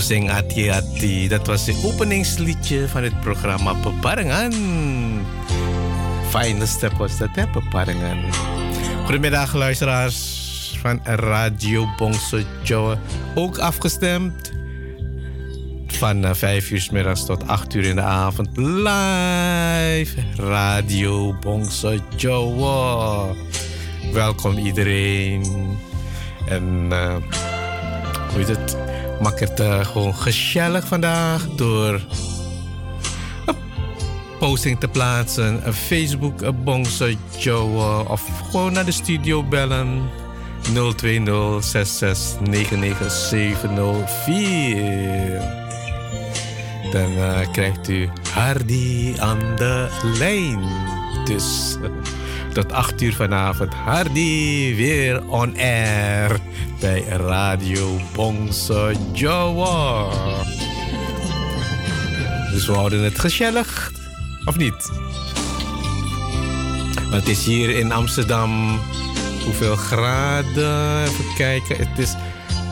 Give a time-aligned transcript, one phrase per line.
[0.00, 1.28] Sing hati-hati.
[1.28, 4.52] Dat was het openingsliedje van het programma Beparingen.
[6.28, 8.18] Fijne step was dat, hè, Beparingen.
[9.04, 12.96] Goedemiddag, luisteraars van Radio Bongso Joe.
[13.34, 14.52] Ook afgestemd.
[15.86, 18.56] Van 5 eh, uur middags tot 8 uur in de avond.
[18.56, 20.14] Live.
[20.36, 23.34] Radio Bongso Joe.
[24.12, 25.78] Welkom iedereen.
[26.48, 27.16] En uh,
[28.30, 28.79] hoe heet het?
[29.20, 32.00] Maak het uh, gewoon gezellig vandaag door
[33.46, 33.56] een
[34.38, 35.66] posting te plaatsen.
[35.66, 40.10] Een Facebook, een Bongse Joe of gewoon naar de studio bellen.
[40.68, 40.72] 020-6699-704.
[46.92, 50.60] Dan uh, krijgt u Hardy aan de lijn.
[51.24, 51.76] Dus
[52.52, 56.38] tot 8 uur vanavond Hardy weer on air
[56.80, 60.08] bij Radio Bongse Jawa.
[62.52, 63.92] Dus we houden het gezellig,
[64.44, 64.90] of niet?
[67.10, 68.80] het is hier in Amsterdam,
[69.44, 71.02] hoeveel graden?
[71.02, 71.76] Even kijken.
[71.76, 72.14] Het is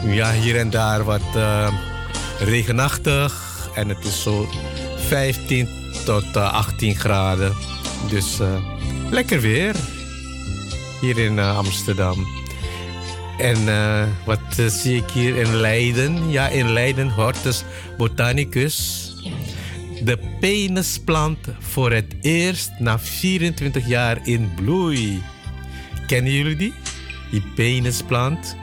[0.05, 1.69] ja, hier en daar wat uh,
[2.39, 3.47] regenachtig.
[3.75, 4.49] En het is zo
[4.97, 5.69] 15
[6.05, 7.55] tot uh, eh, 18 graden.
[8.09, 8.78] Dus uh,
[9.11, 9.77] lekker weer.
[11.01, 12.27] Hier in Amsterdam.
[13.39, 16.31] En uh, wat uh, zie ik hier in Leiden?
[16.31, 17.65] Ja, in Leiden, Hortus
[17.97, 19.07] botanicus.
[20.05, 25.23] De penisplant voor het eerst na 24 jaar in bloei.
[26.07, 26.75] Kennen jullie die?
[27.31, 28.57] Die penisplant.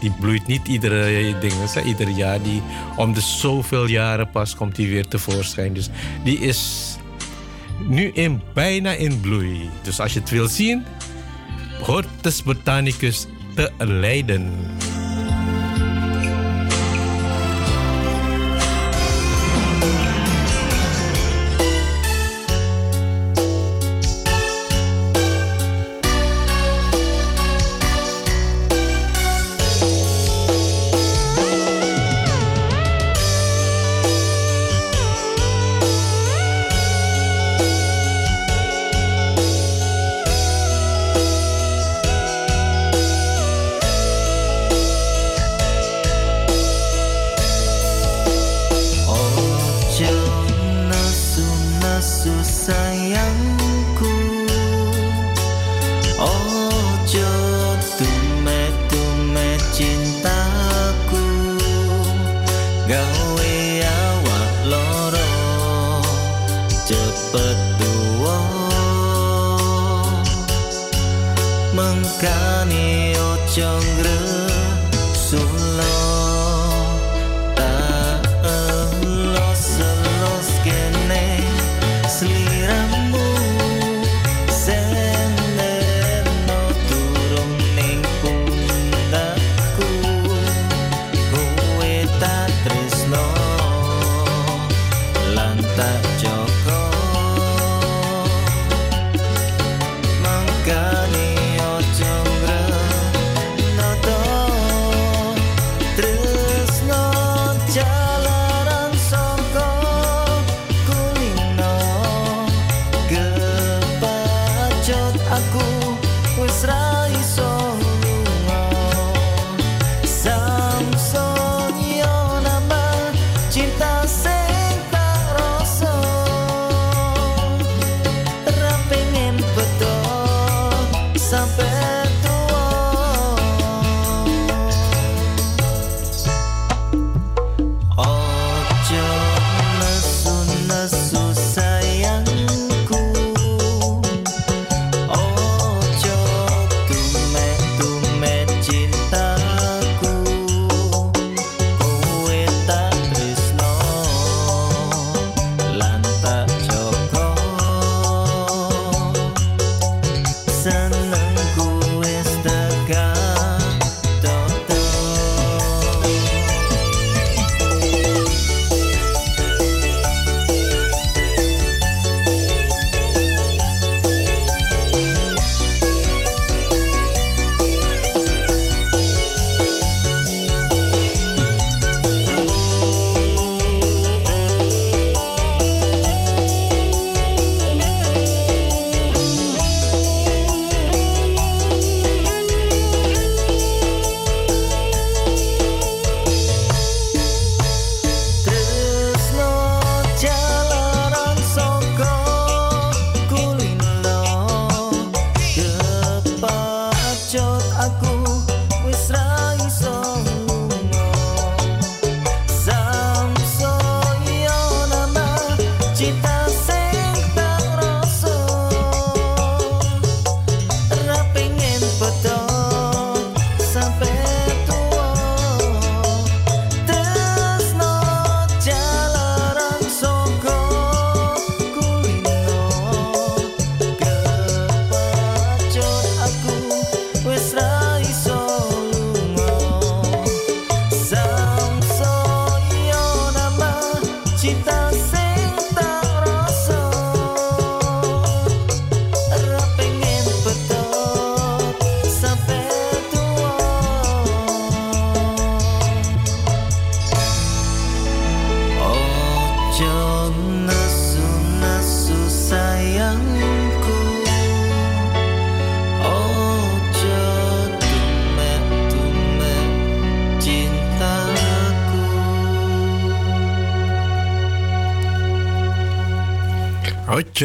[0.00, 1.52] Die bloeit niet iedere, ding,
[1.84, 2.42] ieder jaar.
[2.42, 2.62] Die,
[2.96, 5.74] om de zoveel jaren pas komt die weer tevoorschijn.
[5.74, 5.88] Dus
[6.24, 6.91] die is
[7.88, 9.70] nu in, bijna in bloei.
[9.82, 10.84] Dus als je het wil zien,
[11.82, 14.50] Hortus botanicus te Leiden.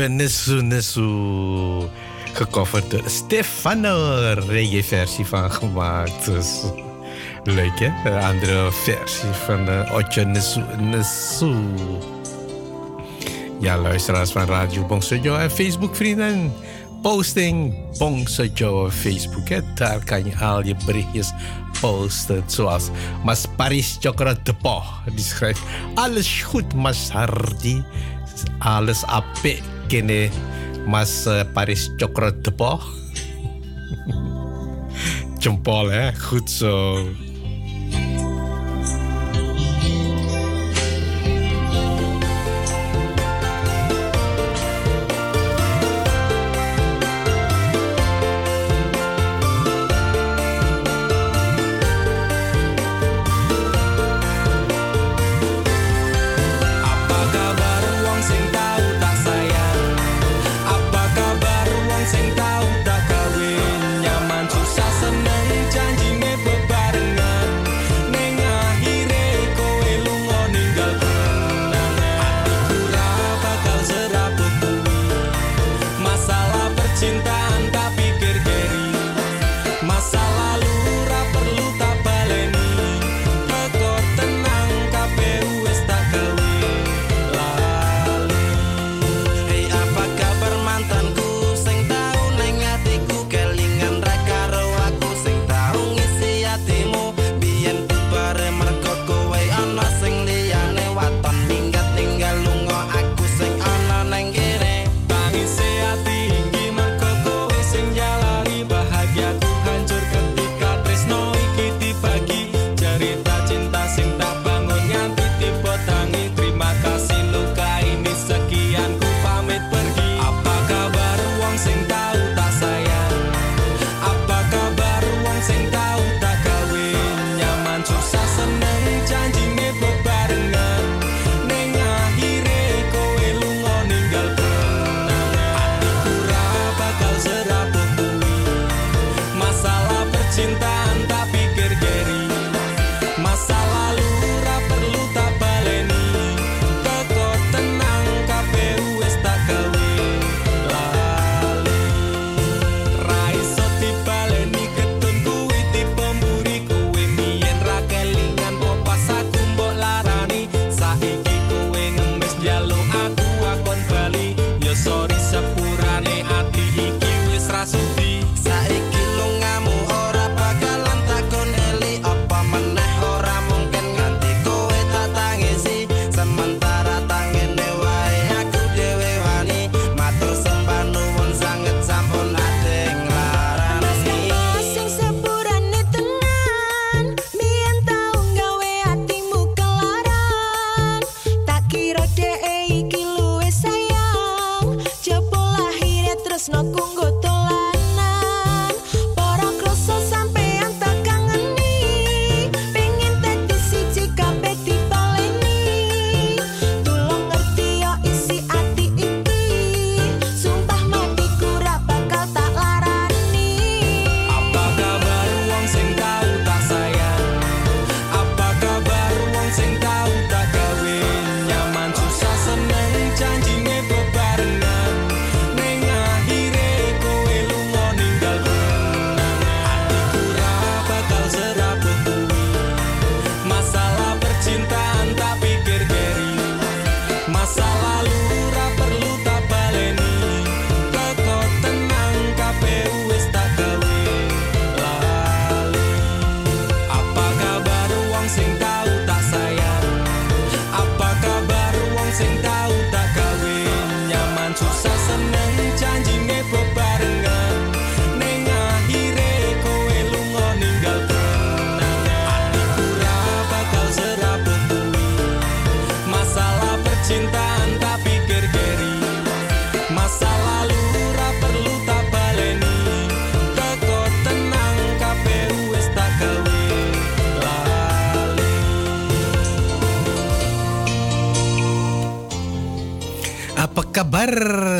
[0.05, 1.89] Nesu Nesu.
[2.33, 4.17] Gecoverd door Stefano.
[4.33, 6.25] Reggae versie van gemaakt.
[6.25, 6.61] Dus
[7.43, 8.11] leuk hè?
[8.11, 11.55] Een andere versie van uh, Nesu.
[13.59, 16.53] Ja, luisteraars van Radio Bongsojo en Facebook vrienden.
[17.01, 19.49] Posting Bongsojo Facebook.
[19.49, 19.59] Hè?
[19.75, 21.31] Daar kan je al je berichtjes
[21.81, 22.43] posten.
[22.45, 22.89] Zoals
[23.23, 24.83] Mas Paris Chokra Po.
[25.15, 25.61] Die schrijft
[25.93, 27.81] alles goed Mas Hardy.
[28.59, 30.29] Alles ape kene
[30.87, 32.79] Mas uh, Paris Cokro Depo.
[35.41, 37.03] Jempol ya, goed zo.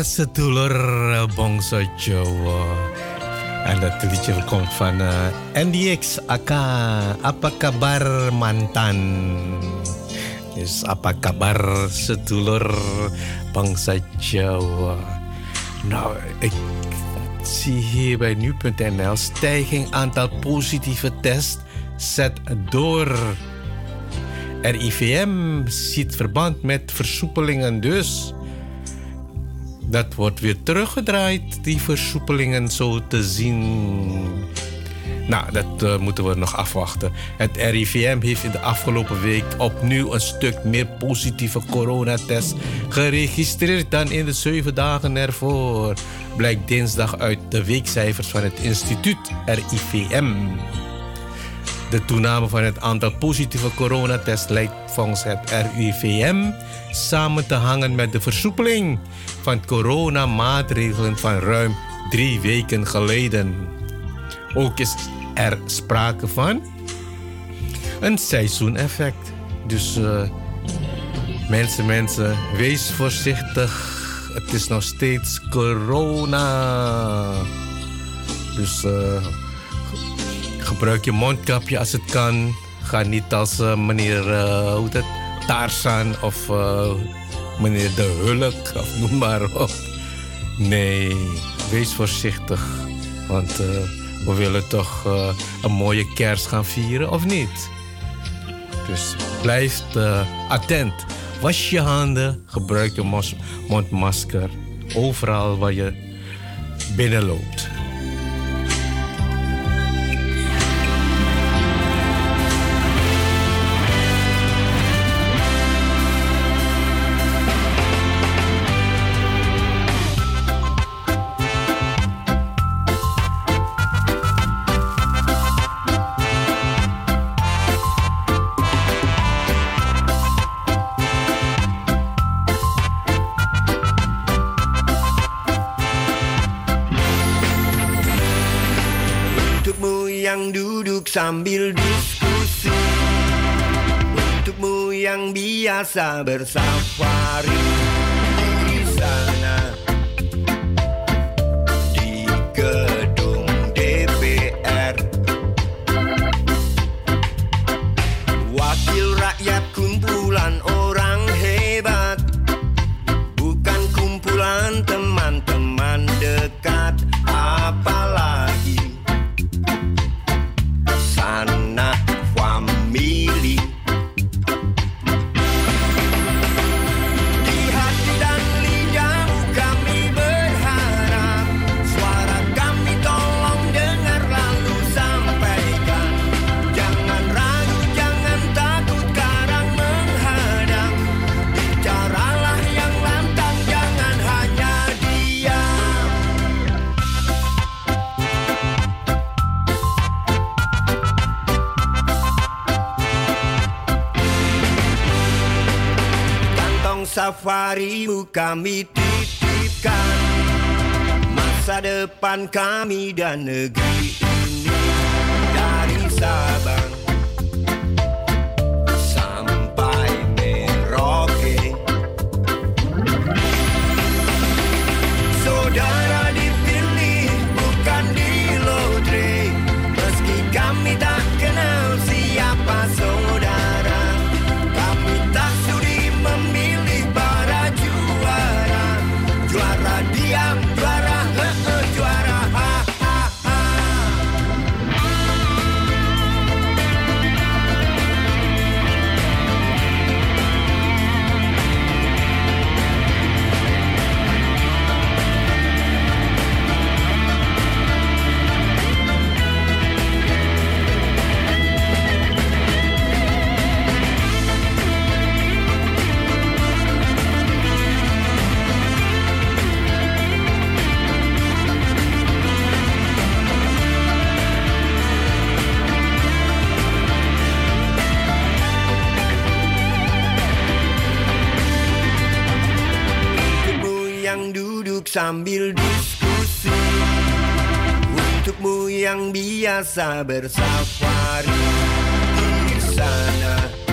[0.03, 0.75] Sedulur
[1.35, 2.61] bangsa Jawa?
[3.65, 7.15] En dat liedje komt van uh, eh, NDX Aka.
[7.21, 8.97] Apa kabar mantan?
[10.55, 12.65] Dus apa kabar sedulur
[13.53, 14.97] bangsa Jawa?
[15.83, 16.53] Nou, ik
[17.43, 21.57] zie hier bij nu.nl stijging aantal positieve tests
[21.97, 23.17] zet door.
[24.61, 28.33] RIVM ziet verband met versoepelingen dus.
[29.97, 33.61] Dat wordt weer teruggedraaid, die versoepelingen zo te zien.
[35.27, 37.11] Nou, dat uh, moeten we nog afwachten.
[37.37, 42.53] Het RIVM heeft in de afgelopen week opnieuw een stuk meer positieve coronatests
[42.89, 45.93] geregistreerd dan in de zeven dagen ervoor.
[46.35, 50.33] Blijkt dinsdag uit de weekcijfers van het instituut RIVM.
[51.89, 56.51] De toename van het aantal positieve coronatests lijkt volgens het RIVM
[56.91, 58.99] samen te hangen met de versoepeling
[59.47, 61.75] van coronamaatregelen van ruim
[62.09, 63.67] drie weken geleden.
[64.53, 64.95] Ook is
[65.33, 66.61] er sprake van
[67.99, 69.31] een seizoeneffect.
[69.67, 70.21] Dus uh,
[71.49, 73.99] mensen, mensen, wees voorzichtig.
[74.33, 77.31] Het is nog steeds corona.
[78.55, 79.25] Dus uh,
[80.57, 82.55] gebruik je mondkapje als het kan.
[82.83, 85.05] Ga niet als uh, meneer hoe dat,
[85.45, 86.49] Tarzan of
[87.59, 89.71] meneer De Hulk of noem maar op.
[90.57, 91.15] Nee,
[91.71, 92.65] wees voorzichtig.
[93.27, 93.55] Want
[94.25, 95.05] we willen toch
[95.63, 97.69] een mooie kerst gaan vieren, of niet?
[98.87, 99.81] Dus blijf
[100.49, 101.05] attent.
[101.41, 103.23] Was je handen, gebruik je
[103.67, 104.49] mondmasker
[104.95, 105.93] overal waar je
[106.95, 107.76] binnenloopt.
[145.97, 147.86] saber safaris.
[208.57, 210.17] Kami titipkan
[211.37, 214.81] Masa depan kami dan negeri ini
[215.53, 216.96] Dari Sabang
[289.97, 291.49] saber safari
[292.95, 293.86] sana.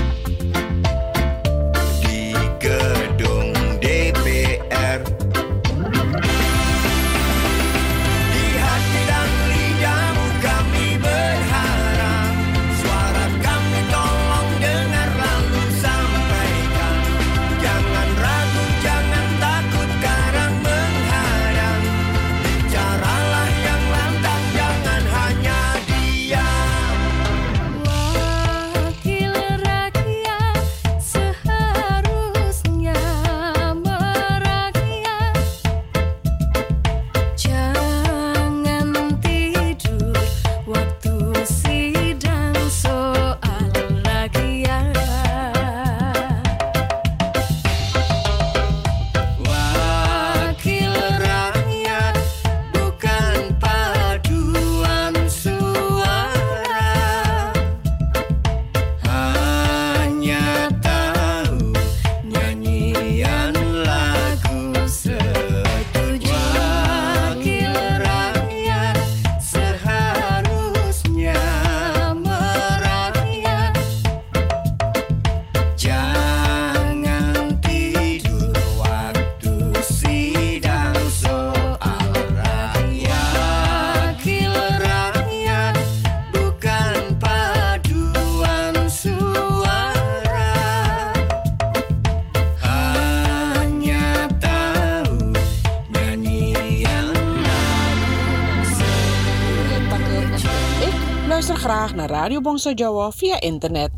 [102.24, 103.90] Radio Bongso Jowo via internet.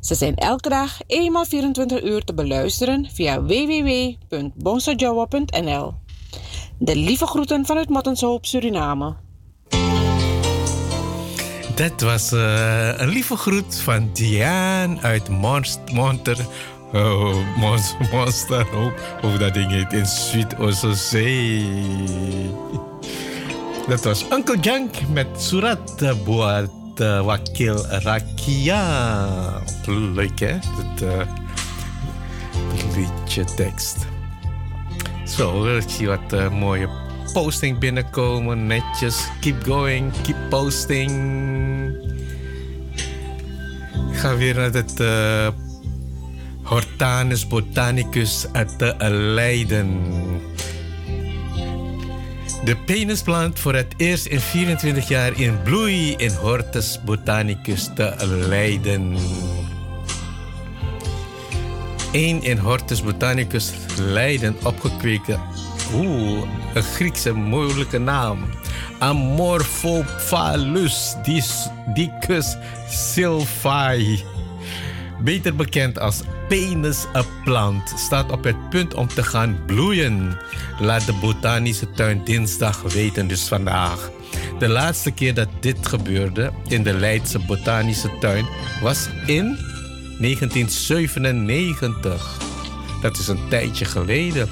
[0.00, 5.94] Ze zijn elke dag eenmaal 24 uur te beluisteren via www.bongsojowo.nl.
[6.78, 9.14] De lieve groeten vanuit Mattenshoop, Suriname.
[11.74, 15.94] Dat was uh, een lieve groet van Diane uit Monster.
[15.94, 16.46] Monster
[16.92, 17.36] oh,
[18.12, 18.66] Monster,
[19.38, 21.66] dat ding heet in Zuid-Oostzee.
[23.88, 28.82] Dat was Uncle Jank met Surat buat uh, Wakil Rakia.
[29.86, 31.26] Leuk hè, dat, uh,
[32.96, 33.96] liedje tekst.
[35.24, 36.88] Zo, ik zie wat uh, mooie
[37.32, 38.66] posting binnenkomen.
[38.66, 39.28] Netjes.
[39.40, 41.10] Keep going, keep posting.
[44.12, 45.02] Ik ga weer naar het
[46.62, 50.02] Hortanus Botanicus uit de Leiden.
[52.68, 58.14] De penisplant voor het eerst in 24 jaar in bloei in Hortus Botanicus te
[58.48, 59.16] Leiden.
[62.12, 65.38] Eén in Hortus Botanicus Leiden opgekweekte
[65.94, 66.42] Oeh,
[66.74, 68.38] een Griekse moeilijke naam.
[68.98, 71.14] Amorphophalus
[71.94, 72.56] dicus
[72.88, 74.24] sylvae.
[75.20, 76.20] Beter bekend als
[77.44, 80.38] plant, staat op het punt om te gaan bloeien.
[80.80, 84.10] Laat de botanische tuin dinsdag weten, dus vandaag.
[84.58, 88.46] De laatste keer dat dit gebeurde in de Leidse botanische tuin
[88.82, 89.58] was in
[90.18, 92.38] 1997.
[93.02, 94.48] Dat is een tijdje geleden.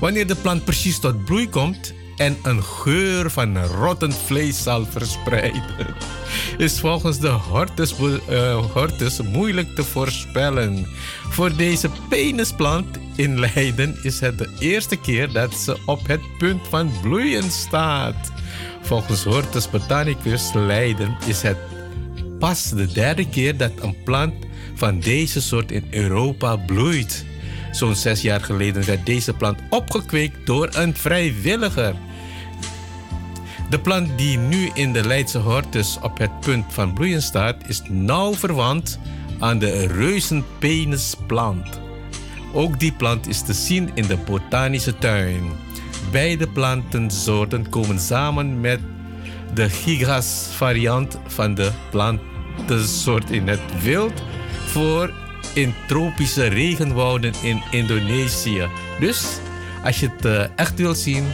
[0.00, 5.94] Wanneer de plant precies tot bloei komt en een geur van rottend vlees zal verspreiden,
[6.58, 7.94] is volgens de hortus,
[8.30, 10.86] uh, hortus moeilijk te voorspellen.
[11.28, 16.68] Voor deze penisplant in Leiden is het de eerste keer dat ze op het punt
[16.68, 18.32] van bloeien staat.
[18.82, 21.56] Volgens Hortus Botanicus Leiden is het
[22.38, 24.34] pas de derde keer dat een plant
[24.74, 27.24] van deze soort in Europa bloeit.
[27.70, 31.94] Zo'n zes jaar geleden werd deze plant opgekweekt door een vrijwilliger.
[33.70, 37.82] De plant die nu in de Leidse hortus op het punt van bloeien staat, is
[37.88, 38.98] nauw verwant
[39.38, 41.80] aan de reuzenpenisplant.
[42.52, 45.42] Ook die plant is te zien in de botanische tuin.
[46.10, 48.80] Beide plantensoorten komen samen met
[49.54, 54.22] de gigas variant van de plantensoort in het wild
[54.66, 55.12] voor
[55.54, 58.68] in tropische regenwouden in Indonesië.
[59.00, 59.38] Dus
[59.84, 61.24] als je het uh, echt wilt zien,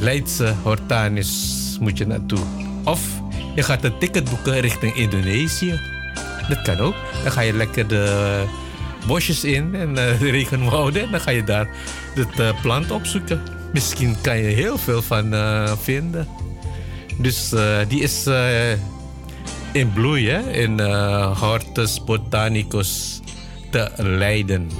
[0.00, 2.38] Leidse Hortanus moet je naartoe.
[2.84, 3.00] Of
[3.54, 5.80] je gaat een ticket boeken richting Indonesië.
[6.48, 6.94] Dat kan ook.
[7.22, 8.44] Dan ga je lekker de
[9.06, 11.02] bosjes in en uh, de regenwouden.
[11.02, 11.68] En dan ga je daar
[12.14, 13.42] het uh, plant opzoeken.
[13.72, 15.34] Misschien kan je heel veel van
[15.82, 16.28] vinden.
[17.18, 17.54] Dus
[17.88, 18.26] die is
[19.72, 20.80] in bloei hè, in
[21.34, 23.20] Hortus Botanicus
[23.70, 24.70] te Leiden.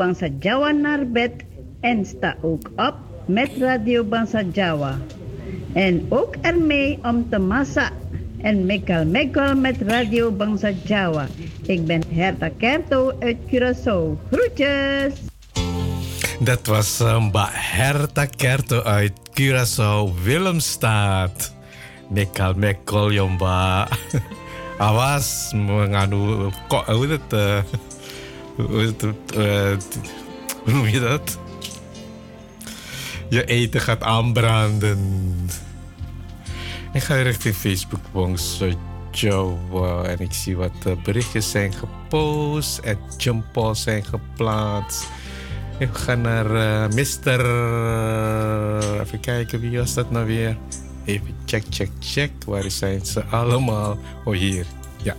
[0.00, 1.44] Bangsa Jawa naar bed
[1.80, 2.96] en sta ook op
[3.28, 4.96] met Radio Bangsa Jawa.
[5.72, 7.90] En ook ermee om te massa
[8.40, 11.26] en mekal mekal met Radio Bangsa Jawa.
[11.66, 14.16] Ik ben Herta Kerto uit Curaçao.
[14.30, 15.12] Groetjes!
[16.40, 21.54] Dat was uh, Mbak Herta Kerto uit Curaçao, Willemstad.
[22.08, 23.92] Mekal mekal ya Mbak.
[24.88, 27.60] Awas menganu kok uh,
[28.66, 28.94] hoe,
[30.64, 31.38] noem je dat?
[33.28, 34.98] Je eten gaat aanbranden.
[36.92, 38.70] Ik ga richting Facebook Bongso
[39.10, 45.08] Joe en ik zie wat uh, berichtjes zijn gepost en jumpballs zijn geplaatst.
[45.78, 47.40] Ik ga naar uh, Mr.
[49.00, 50.56] Even kijken, wie was dat nou weer?
[51.04, 52.30] Even check, check, check.
[52.46, 53.98] Waar zijn ze allemaal?
[54.24, 54.66] Oh, hier.
[55.02, 55.16] Ja.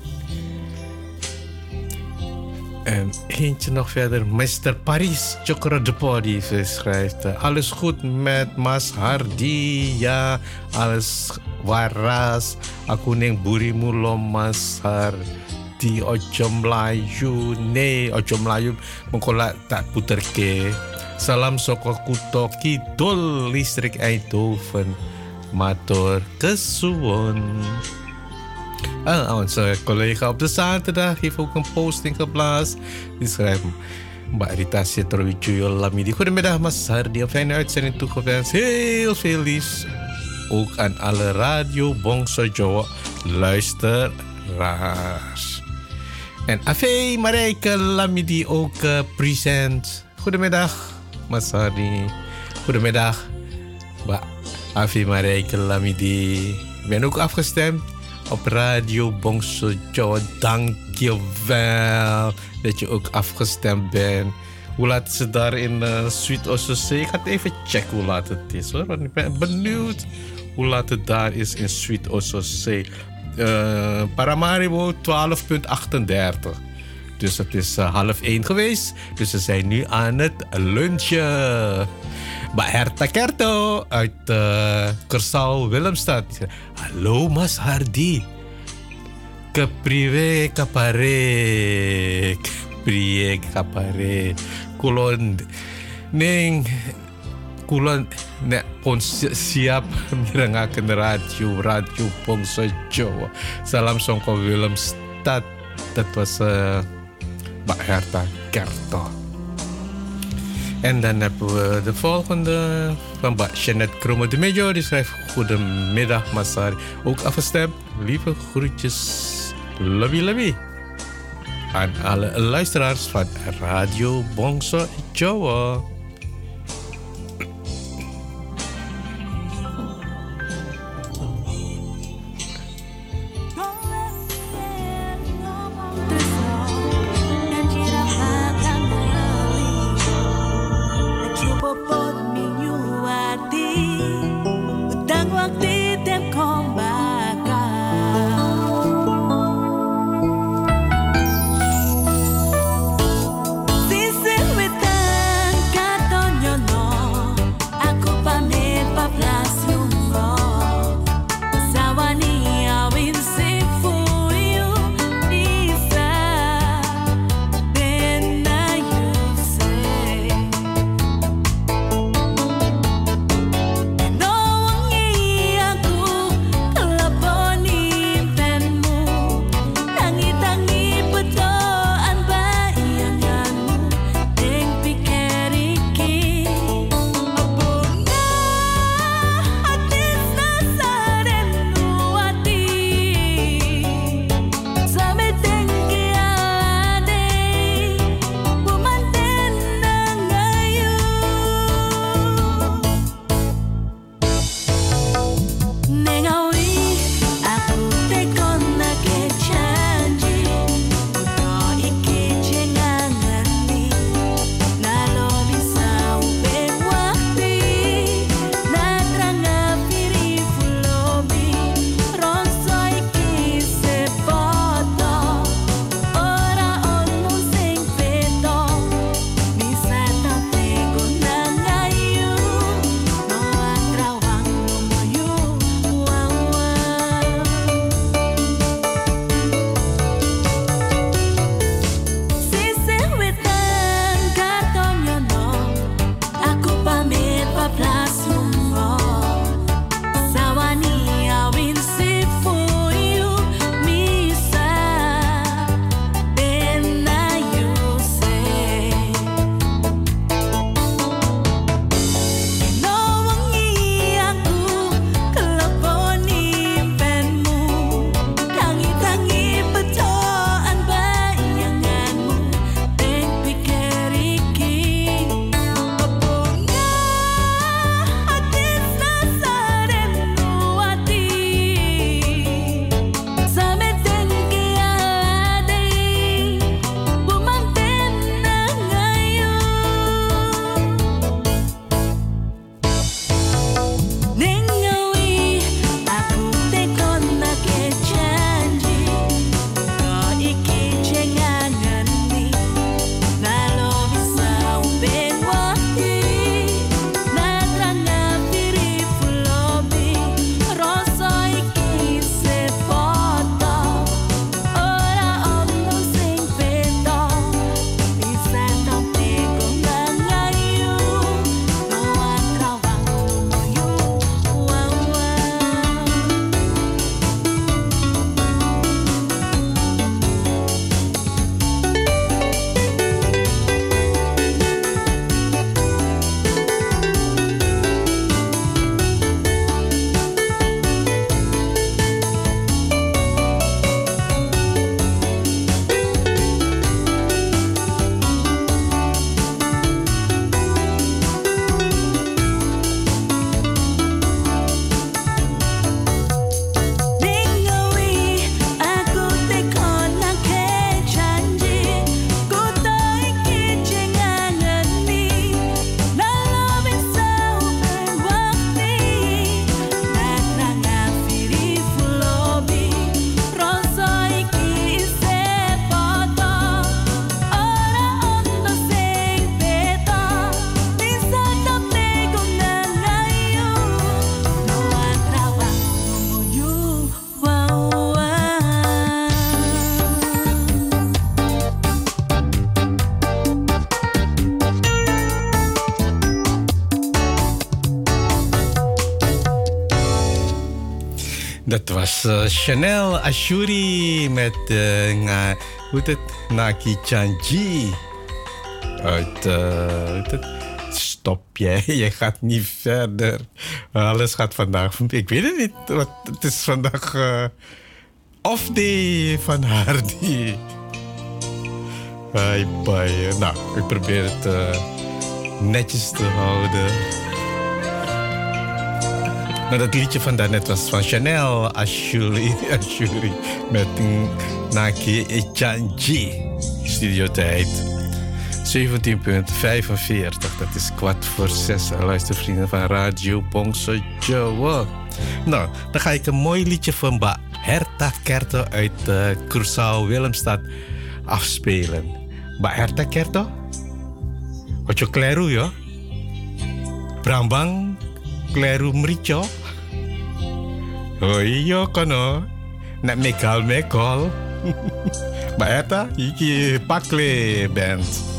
[2.84, 4.26] En eentje nog verder.
[4.26, 4.76] Mr.
[4.84, 7.26] Paris Chokro de Podi schrijft.
[7.38, 9.94] Alles goed met Mas Hardy.
[9.98, 10.39] Ja,
[10.72, 11.32] alles
[11.63, 12.58] waras.
[12.88, 16.02] Aku neng burimu lo Mas Hardy.
[16.02, 17.56] Ojo Melayu.
[17.60, 18.76] Nee, Ojo Melayu.
[19.12, 20.22] Mengkolak tak puter.
[21.18, 24.89] Salam soko kuto kidul listrik Eindhoven.
[25.53, 27.62] Matur kesuwun.
[29.06, 32.78] En onze collega op de zaterdag heeft ook een posting geplaatst.
[33.20, 33.62] Die schrijft...
[34.32, 36.12] Mbak Rita Setrowijoyo Lamidi.
[36.12, 37.22] Goedemiddag Mas Hardy.
[37.22, 38.52] Een fijne uitzending toegewenst.
[38.52, 39.86] Heel veel liefs.
[40.49, 42.86] Ook aan alle radio Bongso
[43.26, 44.12] luisteraars.
[46.45, 50.06] En Ave Marijke Lamidi ook uh, present.
[50.20, 50.91] Goedemiddag
[51.28, 52.06] Mas Hardy.
[52.64, 53.26] Goedemiddag.
[54.04, 54.24] Mbak
[54.74, 56.49] Ave Marijke Lamidi.
[56.49, 57.82] Ik ben ook afgestemd
[58.32, 60.19] op Radio Bongso Jawa.
[60.39, 64.34] Dank je wel dat je ook afgestemd bent.
[64.75, 67.01] Hoe laat het daar in uh, Sweet Ossosee?
[67.01, 68.86] Ik ga even checken hoe laat het is hoor.
[68.86, 70.05] Want ik ben benieuwd
[70.55, 72.86] hoe laat het daar is in Sweet Ossosee.
[73.38, 74.99] Uh, Paramaribo 12.38.
[77.22, 78.93] Dus het is uh, half één geweest.
[79.13, 81.88] Dus we zijn nu aan het lunchen.
[82.53, 86.26] Mbak Herta Kerto uit uh, Willemstad.
[86.74, 88.24] Hallo Mas Hardy.
[89.53, 92.38] Ke priwe kapare.
[92.84, 94.34] Priye kapare.
[94.82, 95.38] Kulon
[96.09, 96.65] ning
[97.69, 98.07] kulon
[98.49, 103.30] nek pun siap mirengaken radio radio Bongso Jawa.
[103.63, 105.45] Salam songko Willemstad.
[105.93, 106.82] Dat was uh,
[107.78, 109.09] Herta Kerto.
[110.82, 114.74] En dan hebben we de volgende van Jeanette Kromme de Mejo.
[114.74, 116.76] Die schrijft Goedemiddag Masari.
[117.03, 117.74] Ook afgestemd.
[118.05, 119.30] Lieve groetjes.
[119.80, 120.53] Lobby lobby.
[121.74, 123.26] Aan alle luisteraars van
[123.59, 125.91] Radio Bongso Jawa.
[402.26, 405.51] Uh, Chanel Ashuri met uh,
[405.91, 406.17] hoe het
[406.49, 407.93] Naki Chanji.
[409.03, 410.45] Uit, uh, het?
[410.89, 413.39] Stop jij, je gaat niet verder.
[413.91, 414.99] Alles gaat vandaag.
[414.99, 415.74] Ik weet het niet.
[415.88, 417.45] Wat, het is vandaag uh,
[418.41, 420.01] off day van haar.
[420.19, 420.55] Die.
[422.34, 423.34] Bye bye.
[423.39, 424.76] Nou, ik probeer het
[425.61, 427.20] netjes te houden.
[429.72, 433.32] Nou, dat liedje van daarnet was van Chanel Ashuri, Ashuri
[433.72, 433.88] met
[434.72, 436.41] Naki Echanji.
[436.84, 438.93] Studiotijd 17.45.
[440.59, 441.89] Dat is kwart voor zes.
[441.99, 444.86] Luistervrienden van Radio Bongso Joe.
[445.45, 450.59] Nou, dan ga ik een mooi liedje van Ba Herta Kerto uit uh, Willemstad
[451.26, 452.05] afspelen.
[452.61, 453.49] Ba Herta Kerto?
[454.88, 455.69] Ocho kleru yo?
[457.22, 457.97] Brambang
[458.51, 459.45] kleru mricho?
[461.22, 462.41] Oh iya kono.
[463.05, 464.34] Nek mekal mekol.
[465.57, 468.30] Mbak Eta, iki Pakle Band.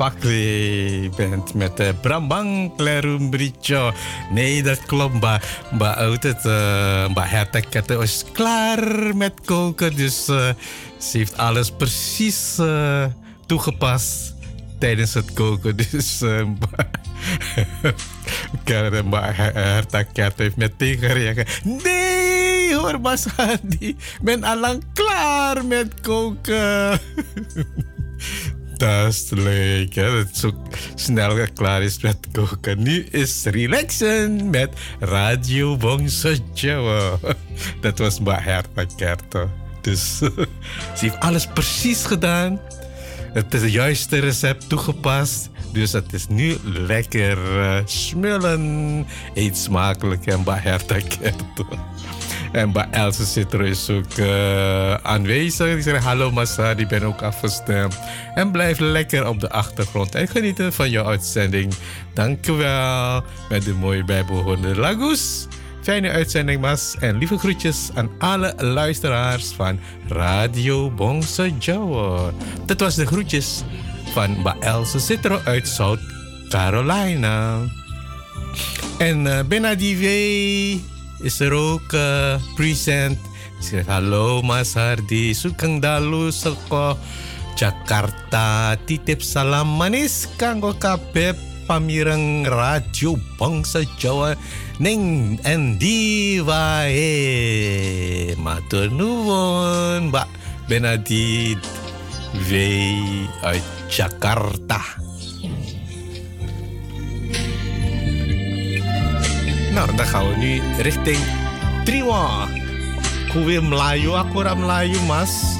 [0.00, 3.30] Pakli Band met uh, Brambang Klerum.
[4.32, 5.14] Nee, dat klopt.
[5.14, 5.42] Mbak,
[5.72, 9.96] mbak, het, uh, mbak Hertek was klaar met koken.
[9.96, 10.48] Dus uh,
[10.98, 12.58] ze heeft alles precies
[13.46, 14.34] toegepast
[14.78, 15.76] tijdens het koken.
[15.90, 16.44] Dus uh,
[19.00, 21.64] mbak Hertek heeft meteen gereageerd.
[21.64, 23.00] Nee hoor,
[23.36, 23.96] Hadi.
[24.22, 27.00] ben allang klaar met koken.
[29.30, 30.04] Leuk, hè?
[30.04, 30.52] Dat het zo
[30.94, 32.82] snel klaar is met koken.
[32.82, 34.70] Nu is relaxen met
[35.00, 36.34] Radio Bongso.
[37.80, 39.50] Dat was Herta Kerto.
[39.80, 40.18] Dus
[40.96, 42.60] ze heeft alles precies gedaan.
[43.32, 45.50] Het is het juiste recept toegepast.
[45.72, 49.06] Dus het is nu lekker uh, smullen.
[49.34, 51.89] Eet smakelijk en Herta Kerto.
[52.52, 55.74] En bij Else zit er is ook uh, aanwezig.
[55.74, 57.98] Die zegt hallo Massa, die ben ook afgestemd.
[58.34, 61.74] En blijf lekker op de achtergrond en genieten van jouw uitzending.
[62.14, 63.22] Dankjewel.
[63.48, 65.46] Met de mooie bijbehorende Lagos.
[65.82, 66.96] Fijne uitzending, Mas.
[66.98, 72.30] En lieve groetjes aan alle luisteraars van Radio Bongse Jawa.
[72.66, 73.62] Dat was de groetjes
[74.12, 76.00] van Baelse Citro uit South
[76.48, 77.58] Carolina.
[78.98, 80.78] En uh, Benadive
[81.24, 81.40] is
[81.96, 83.18] uh, present.
[83.60, 86.32] Zegt hallo Mas Hardi, sukang dalu
[87.56, 88.72] Jakarta.
[88.88, 91.36] Titip salam manis kanggo kabeh
[91.68, 94.32] pamireng radio bangsa Jawa
[94.80, 97.12] ning endi wae.
[98.40, 100.28] Matur nuwun Mbak
[100.66, 101.60] Benadit
[102.48, 102.50] V
[103.44, 104.99] uit Jakarta.
[109.70, 111.18] Nou, dan gaan we nu richting
[111.84, 112.48] Triwa.
[113.44, 115.58] Weer Melayu, aku Melayu, Mas.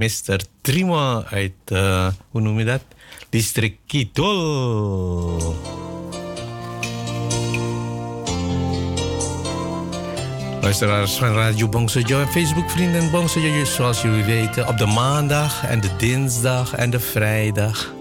[0.00, 0.40] Mr.
[0.60, 2.82] Trimo uit, uh, hoe noem je dat?
[3.28, 5.56] District Kidul.
[10.60, 15.80] Luisteraars van Radio Bongsojo en Facebook vrienden Bongsojo, zoals jullie weten, op de maandag en
[15.80, 17.94] de dinsdag en de vrijdag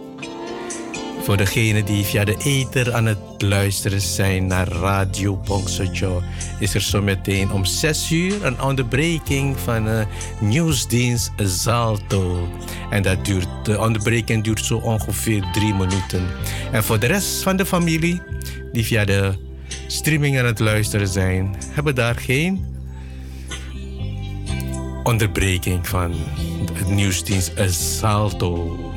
[1.23, 6.21] voor degenen die via de ether aan het luisteren zijn naar Radio Bongsojo,
[6.59, 10.05] is er zo meteen om 6 uur een onderbreking van uh,
[10.39, 12.47] nieuwsdienst Zalto.
[12.89, 16.27] En dat duurt, de onderbreking duurt zo ongeveer drie minuten.
[16.71, 18.21] En voor de rest van de familie
[18.71, 19.33] die via de
[19.87, 22.65] streaming aan het luisteren zijn, hebben daar geen
[25.03, 26.13] onderbreking van
[26.73, 27.53] het nieuwsdienst
[27.99, 28.88] Zalto.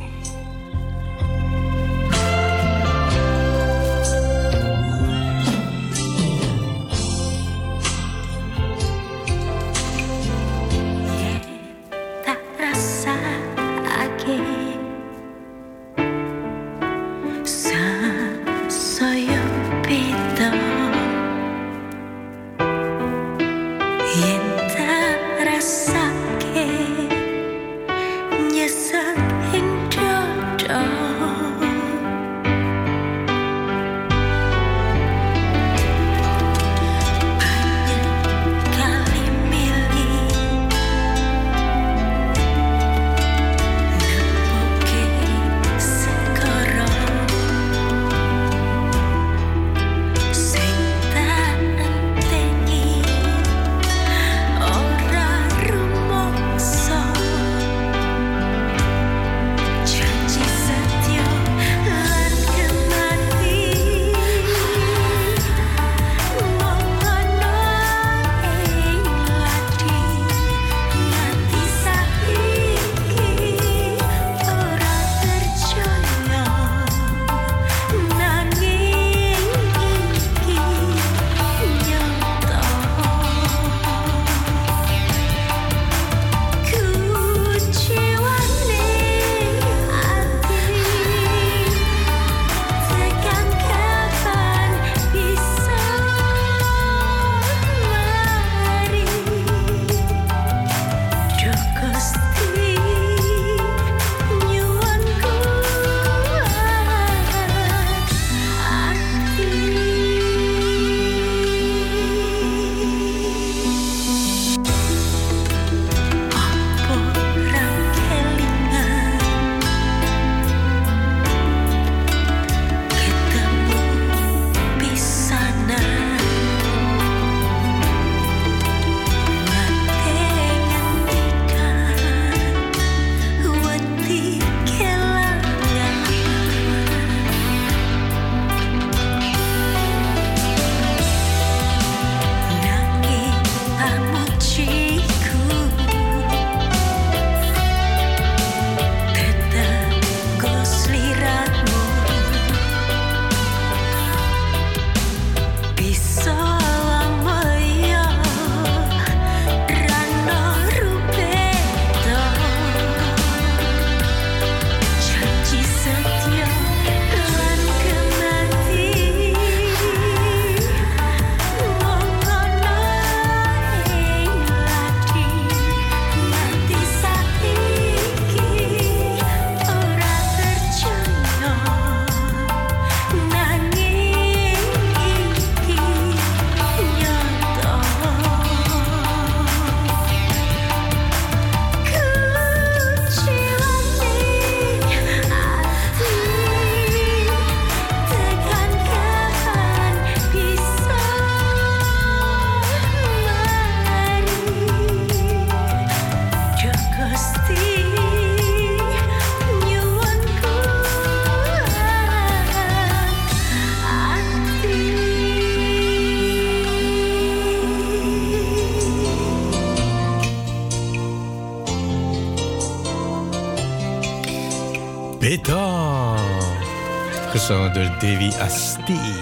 [228.02, 229.21] Devi Asti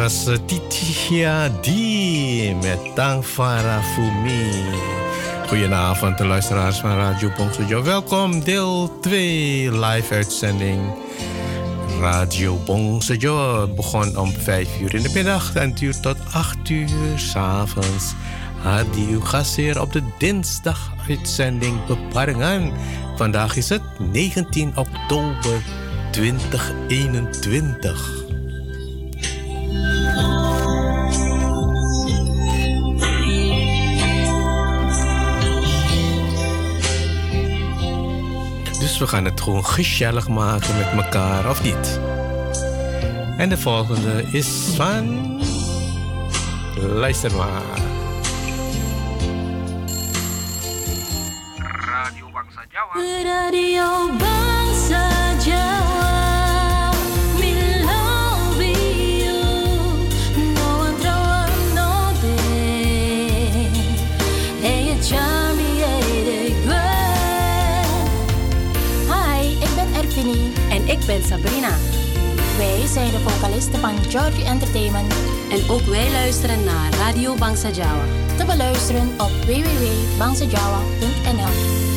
[0.00, 4.50] was Titia Di met Tangfara Fumi.
[5.46, 7.82] Goedenavond, de luisteraars van Radio Bongsojo.
[7.82, 10.80] Welkom, deel 2, live uitzending.
[12.00, 18.14] Radio Bongsojo begon om 5 uur in de middag en duurt tot 8 uur s'avonds.
[18.62, 22.72] Radio Gasseer op de dinsdag uitzending Beparingen.
[23.16, 25.62] Vandaag is het 19 oktober
[26.10, 28.29] 2021.
[39.00, 42.00] We gaan het gewoon gezellig maken met elkaar, of niet?
[43.36, 45.38] En de volgende is van.
[46.76, 47.62] Luister maar.
[51.86, 53.22] Radio Bangsa Jawa.
[53.22, 55.08] Radio Bangsa
[55.44, 55.89] Jawa.
[71.10, 71.76] Ben Sabrina.
[72.56, 75.14] Wij zijn de vocalisten van Georgie Entertainment.
[75.50, 78.04] En ook wij luisteren naar Radio Bangsa Jawa.
[78.36, 81.89] Te beluisteren op www.bangsajawa.nl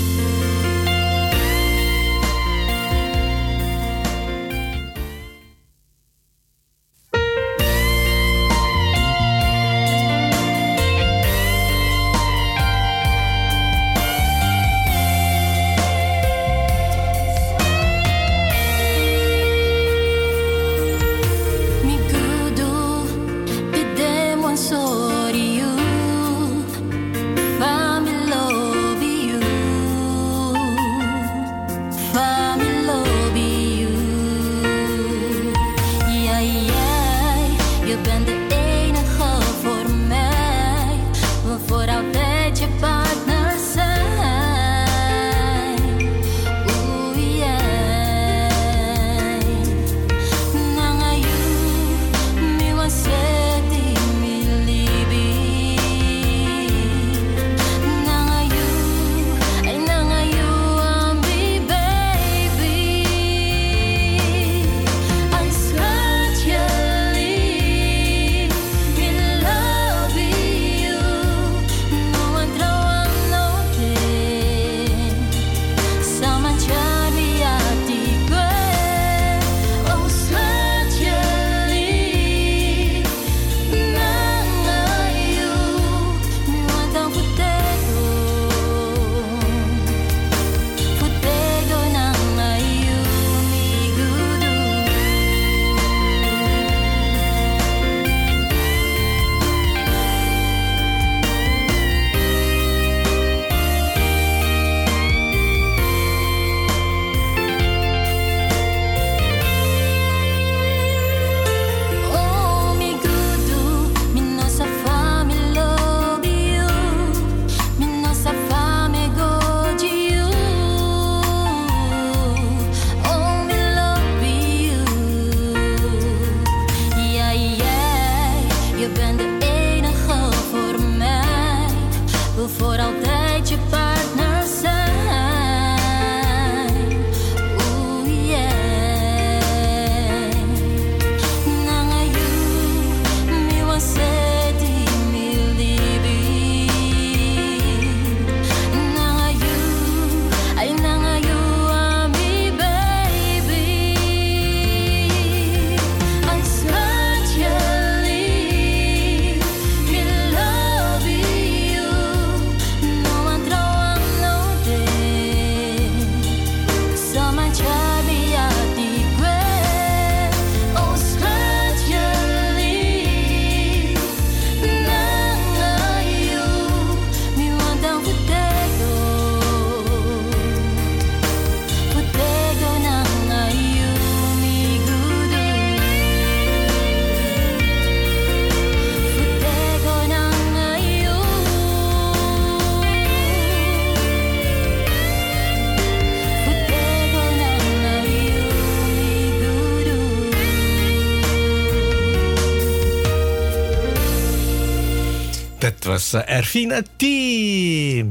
[205.94, 207.04] was uh, Ervina T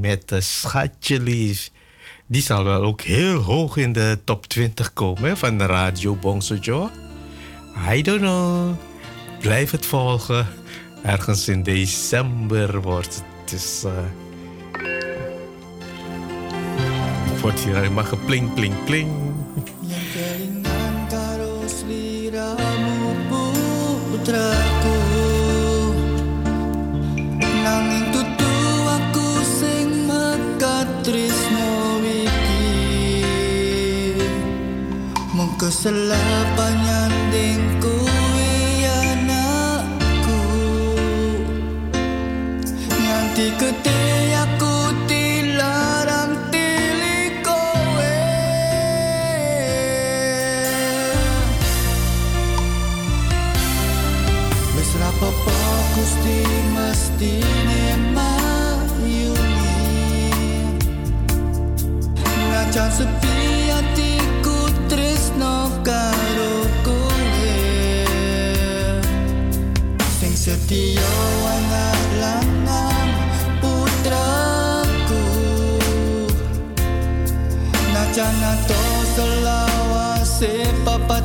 [0.00, 1.70] met de Schatje Lief.
[2.26, 6.90] Die zal wel ook heel hoog in de top 20 komen van de Radio Bongsojo.
[7.90, 8.74] I don't know.
[9.40, 10.46] blijf het volgen.
[11.02, 13.50] Ergens in december wordt het.
[13.50, 13.92] Dus, uh,
[17.40, 19.31] wordt hier helemaal gepling, pling, pling.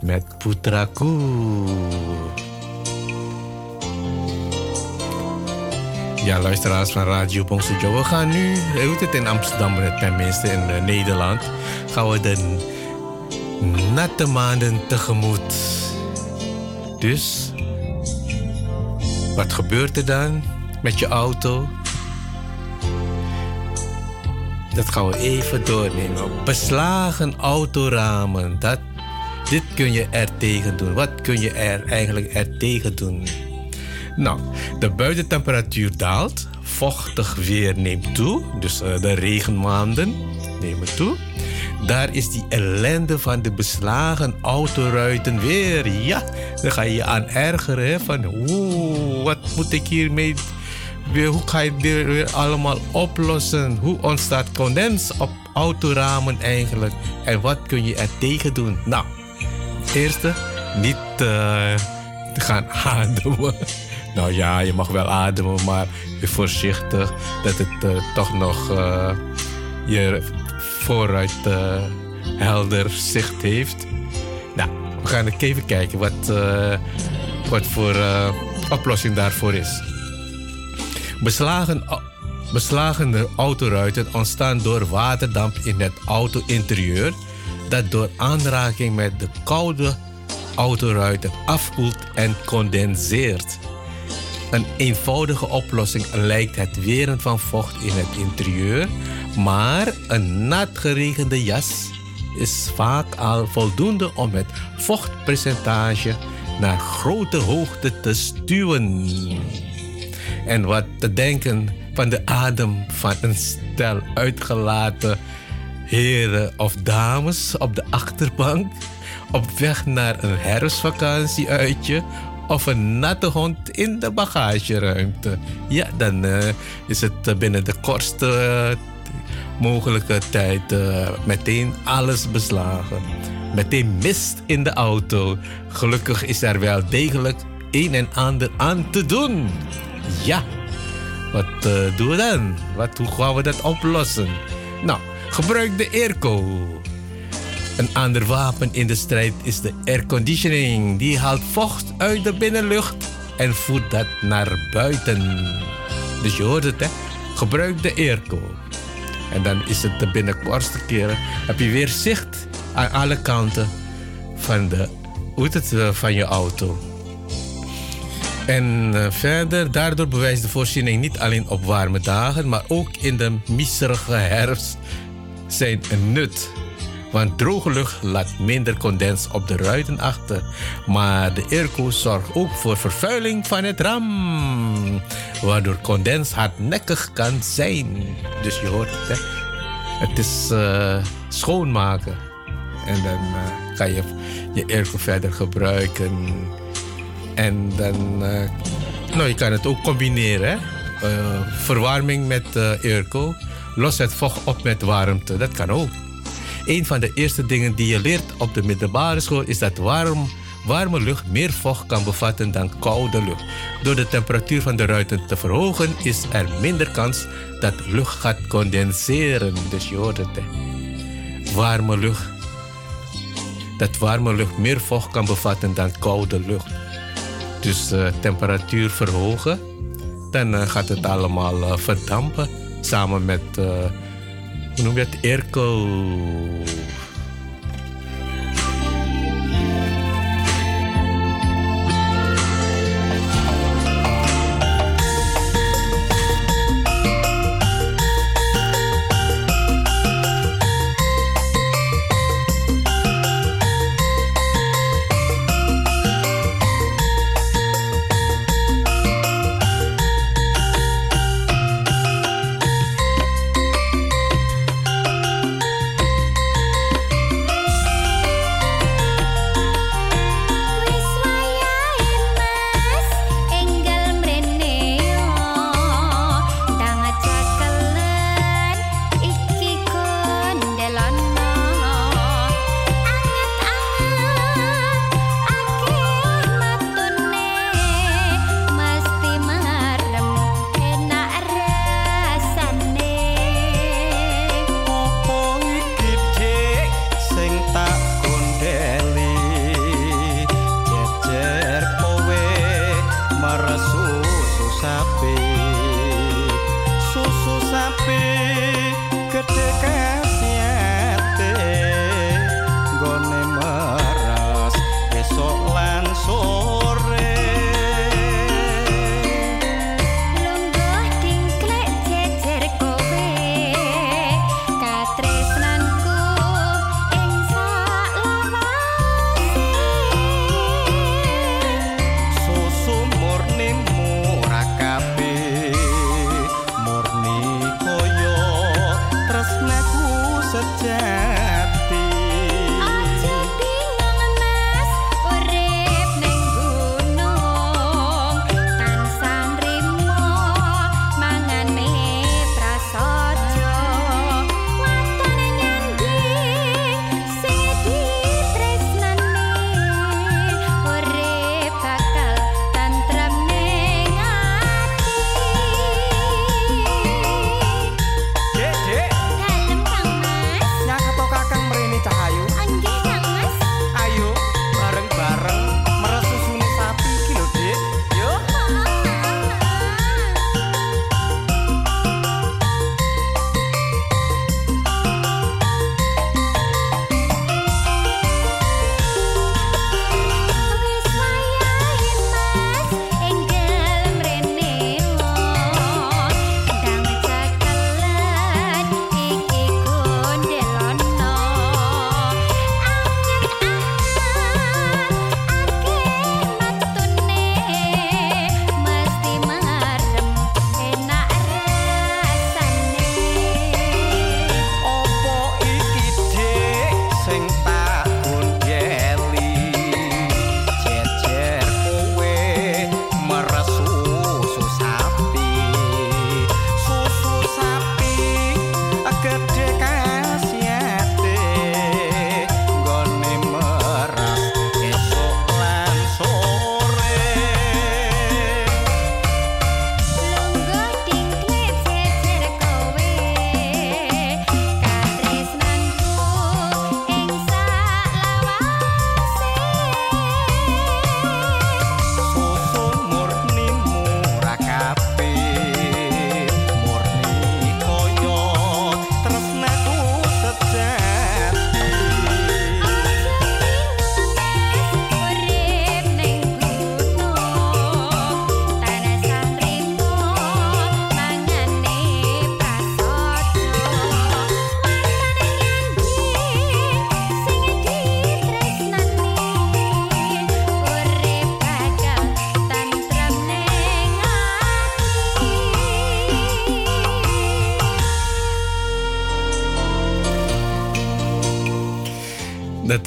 [0.00, 1.18] Met Putraku.
[6.24, 7.96] Ja, luisteraars van Radio Bongsojo.
[7.96, 8.56] We gaan nu,
[9.00, 11.40] het in Amsterdam, tenminste in uh, Nederland,
[11.90, 12.56] gaan we de
[13.94, 15.54] natte maanden tegemoet.
[16.98, 17.52] Dus,
[19.36, 20.42] wat gebeurt er dan
[20.82, 21.68] met je auto?
[24.78, 26.44] Dat gaan we even doornemen.
[26.44, 28.56] Beslagen autoramen.
[28.58, 28.78] Dat,
[29.50, 30.94] dit kun je er tegen doen.
[30.94, 33.26] Wat kun je er eigenlijk er tegen doen?
[34.16, 34.40] Nou,
[34.78, 36.48] de buitentemperatuur daalt.
[36.60, 38.42] Vochtig weer neemt toe.
[38.60, 40.14] Dus uh, de regenmaanden
[40.60, 41.16] nemen toe.
[41.86, 45.88] Daar is die ellende van de beslagen autoruiten weer.
[45.88, 46.22] Ja,
[46.62, 48.00] dan ga je je aan ergeren.
[48.00, 50.34] Van, oeh, wat moet ik hiermee
[51.14, 53.78] hoe ga je dit weer allemaal oplossen?
[53.80, 56.92] Hoe ontstaat condens op autoramen eigenlijk?
[57.24, 58.78] En wat kun je er tegen doen?
[58.84, 59.04] Nou,
[59.94, 60.32] eerste,
[60.80, 61.74] niet uh,
[62.34, 63.54] gaan ademen.
[64.14, 65.86] Nou ja, je mag wel ademen, maar
[66.20, 67.12] wees voorzichtig
[67.42, 69.10] dat het uh, toch nog uh,
[69.86, 70.22] je
[70.58, 71.32] vooruit
[72.36, 73.86] helder zicht heeft.
[74.56, 74.70] Nou,
[75.02, 76.32] we gaan even kijken wat,
[77.48, 77.96] wat voor
[78.70, 79.87] oplossing daarvoor is.
[81.22, 81.84] Beslagen,
[82.52, 87.12] beslagene autoruiten ontstaan door waterdamp in het auto-interieur
[87.68, 89.96] dat door aanraking met de koude
[90.56, 93.58] autoruiten afkoelt en condenseert.
[94.50, 98.88] Een eenvoudige oplossing lijkt het weren van vocht in het interieur,
[99.36, 101.90] maar een nat geregende jas
[102.38, 104.46] is vaak al voldoende om het
[104.76, 106.14] vochtpercentage
[106.60, 109.06] naar grote hoogte te stuwen.
[110.48, 115.18] En wat te denken van de adem van een stel uitgelaten
[115.84, 118.72] heren of dames op de achterbank
[119.30, 122.02] op weg naar een herfstvakantieuitje
[122.46, 125.38] of een natte hond in de bagageruimte.
[125.68, 126.38] Ja, dan uh,
[126.86, 128.76] is het binnen de kortste
[129.60, 130.74] mogelijke tijd
[131.24, 133.02] meteen alles beslagen.
[133.54, 135.36] Meteen mist in de auto.
[135.68, 137.36] Gelukkig is er wel degelijk
[137.70, 139.48] een en ander aan te doen.
[140.24, 140.44] Ja,
[141.32, 142.56] wat uh, doen we dan?
[142.76, 144.28] Wat, hoe gaan we dat oplossen?
[144.82, 144.98] Nou,
[145.30, 146.42] gebruik de airco.
[147.76, 150.98] Een ander wapen in de strijd is de airconditioning.
[150.98, 152.96] Die haalt vocht uit de binnenlucht
[153.36, 155.46] en voert dat naar buiten.
[156.22, 156.86] Dus je hoort het, hè?
[157.34, 158.40] Gebruik de airco.
[159.32, 161.16] En dan is het de binnenkortste keren.
[161.18, 163.68] Heb je weer zicht aan alle kanten
[164.36, 164.88] van, de,
[165.34, 166.87] hoe het, eh, van je auto.
[168.48, 173.16] En uh, verder, daardoor bewijst de voorziening niet alleen op warme dagen, maar ook in
[173.16, 174.78] de miserige herfst
[175.46, 175.80] zijn
[176.12, 176.50] nut.
[177.12, 180.42] Want droge lucht laat minder condens op de ruiten achter.
[180.86, 185.02] Maar de airco zorgt ook voor vervuiling van het ram.
[185.42, 188.04] Waardoor condens hardnekkig kan zijn.
[188.42, 189.22] Dus je hoort het.
[190.08, 192.16] Het is uh, schoonmaken.
[192.86, 194.02] En dan uh, kan je
[194.54, 196.28] je airco verder gebruiken.
[197.38, 198.50] En dan, uh,
[199.14, 200.48] nou, je kan het ook combineren.
[200.48, 200.56] Hè?
[201.08, 202.44] Uh, verwarming met
[202.82, 203.28] uh.
[203.74, 205.36] Los het vocht op met warmte.
[205.36, 205.88] Dat kan ook.
[206.64, 210.28] Een van de eerste dingen die je leert op de middelbare school is dat warm,
[210.66, 213.44] warme lucht meer vocht kan bevatten dan koude lucht.
[213.82, 217.26] Door de temperatuur van de ruiten te verhogen is er minder kans
[217.60, 219.54] dat lucht gaat condenseren.
[219.70, 220.28] Dus je hoort het.
[220.32, 220.42] Hè?
[221.54, 222.30] Warme lucht.
[223.78, 226.87] Dat warme lucht meer vocht kan bevatten dan koude lucht.
[227.60, 229.60] Dus uh, temperatuur verhogen,
[230.30, 232.48] dan uh, gaat het allemaal uh, verdampen.
[232.80, 233.40] Samen met,
[234.74, 235.18] hoe noem je het.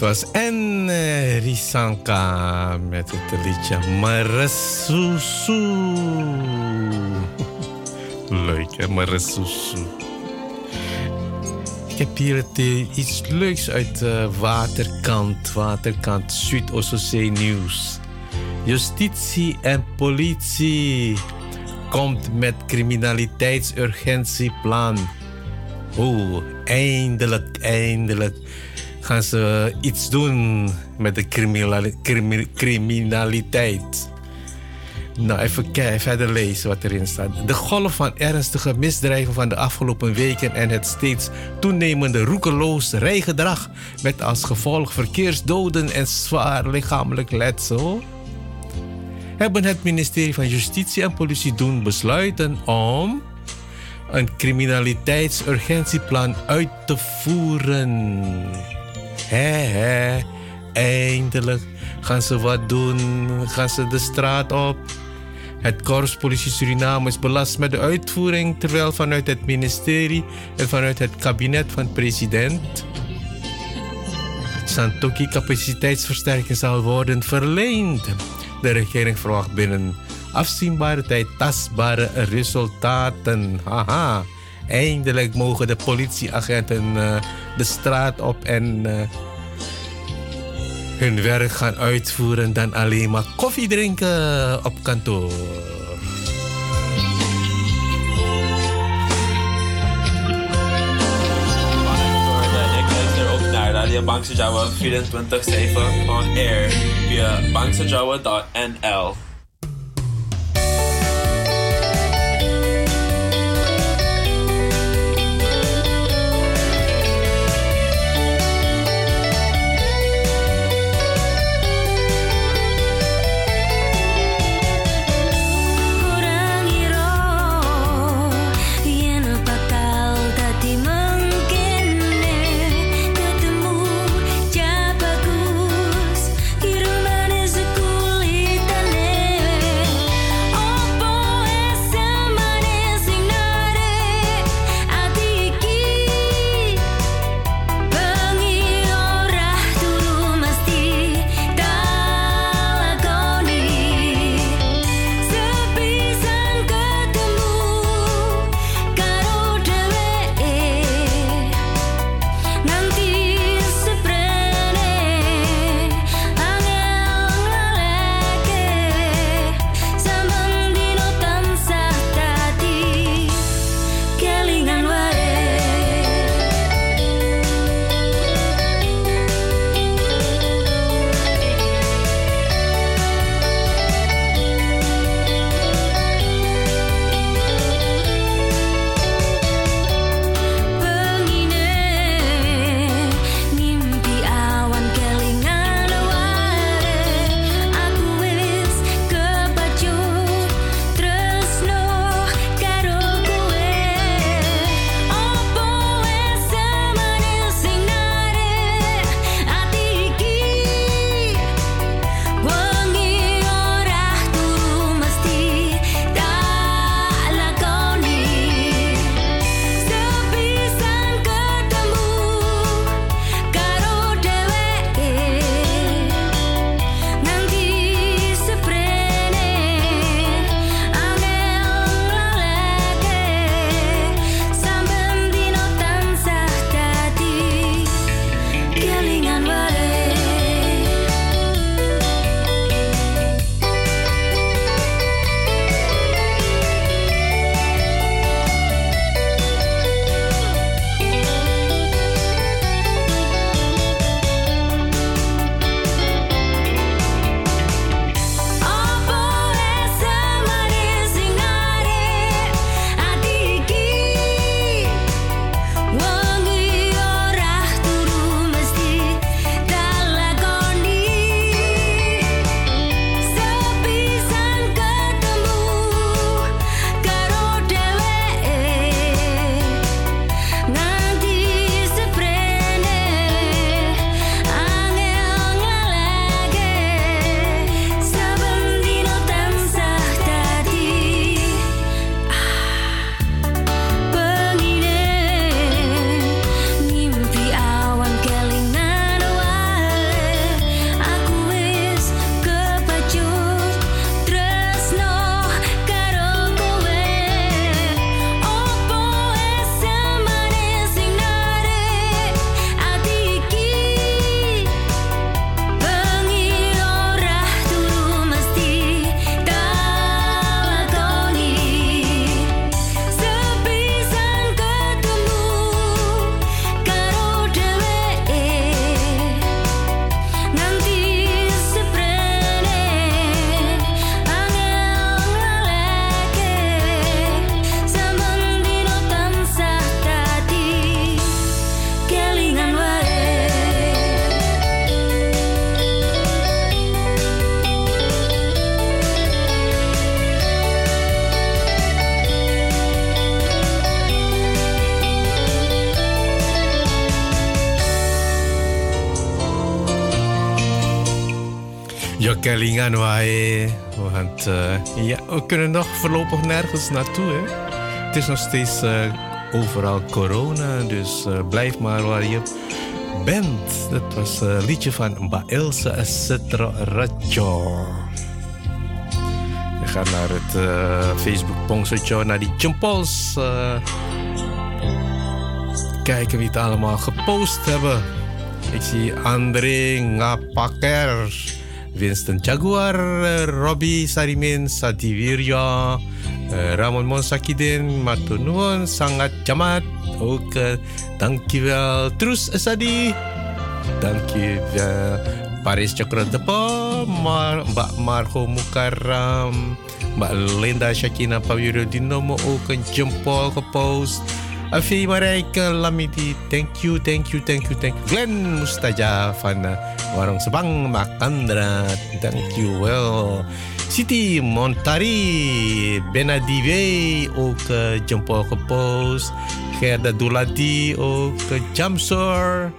[0.01, 5.51] Was en uh, Risanka met het liedje Marasusu.
[8.47, 9.77] Leuk hè, Marasusu.
[11.87, 17.99] Ik heb hier het, uh, iets leuks uit uh, Waterkant, Waterkant Zuid-Ossozee Nieuws.
[18.63, 21.17] Justitie en politie
[21.89, 24.97] komt met criminaliteitsurgentieplan.
[25.97, 28.35] Oeh, eindelijk, eindelijk
[29.01, 31.27] gaan ze iets doen met de
[32.53, 34.09] criminaliteit.
[35.19, 35.65] Nou, even
[35.99, 37.47] verder lezen wat erin staat.
[37.47, 41.29] De golf van ernstige misdrijven van de afgelopen weken en het steeds
[41.59, 43.69] toenemende roekeloos rijgedrag
[44.03, 48.03] met als gevolg verkeersdoden en zwaar lichamelijk letsel
[49.41, 53.21] hebben het ministerie van Justitie en Politie doen besluiten om
[54.11, 58.80] een criminaliteitsurgentieplan uit te voeren.
[59.31, 60.23] Hé, hé,
[60.73, 61.61] eindelijk
[62.01, 64.77] gaan ze wat doen, gaan ze de straat op.
[65.61, 70.23] Het Korps Politie Suriname is belast met de uitvoering, terwijl vanuit het ministerie
[70.57, 72.85] en vanuit het kabinet van president
[74.65, 78.15] Santoki capaciteitsversterking zal worden verleend.
[78.61, 79.95] De regering verwacht binnen
[80.31, 83.59] afzienbare tijd tastbare resultaten.
[83.63, 84.23] Haha.
[84.71, 87.21] Eindelijk mogen de politieagenten uh,
[87.57, 89.01] de straat op en uh,
[90.97, 95.31] hun werk gaan uitvoeren dan alleen maar koffie drinken op kantoor.
[103.81, 106.69] Radio Bangsa Jawa 24-7 on air
[107.09, 109.30] via bangsajawa.nl.
[362.77, 363.69] Wae.
[364.11, 367.25] Want uh, ja, we kunnen nog voorlopig nergens naartoe.
[367.25, 367.53] Hè?
[368.05, 369.13] Het is nog steeds uh,
[369.53, 370.83] overal corona.
[370.83, 372.41] Dus uh, blijf maar waar je
[373.25, 373.89] bent.
[373.89, 377.85] Dat was een liedje van Mba Ilse Cetro Rajo.
[379.81, 380.81] We gaan naar het
[381.21, 383.33] Facebook Pongsocho, naar die Jumpols.
[386.03, 388.03] kijken wie het allemaal gepost hebben.
[388.71, 391.50] Ik zie André Ngapaker.
[392.01, 392.97] Winston Jaguar,
[393.45, 396.01] Robbie Sarimin Sadivirya,
[396.73, 399.85] Ramon Monsakidin, Matunun, Sangat Jamat,
[400.17, 400.49] ook
[401.21, 403.13] dankjewel Trus Sadi,
[404.01, 405.21] dankjewel
[405.61, 409.77] Paris Cakrodepo, Mar Mbak Marho Mukaram,
[410.17, 414.25] Mbak Linda Shakina Pawiro Dinomo ook een jempol gepost.
[414.71, 418.07] Afi Marijke Lamidi, thank you, thank you, thank you, thank you.
[418.07, 419.75] Glenn Mustaja van uh,
[420.15, 421.83] Warung Sebang Makandra,
[422.23, 423.43] thank you well.
[423.91, 429.35] Siti Montari, Benadive uh, jempol gepost.
[429.83, 432.71] Gerda Dulati ook uh, Jamsor.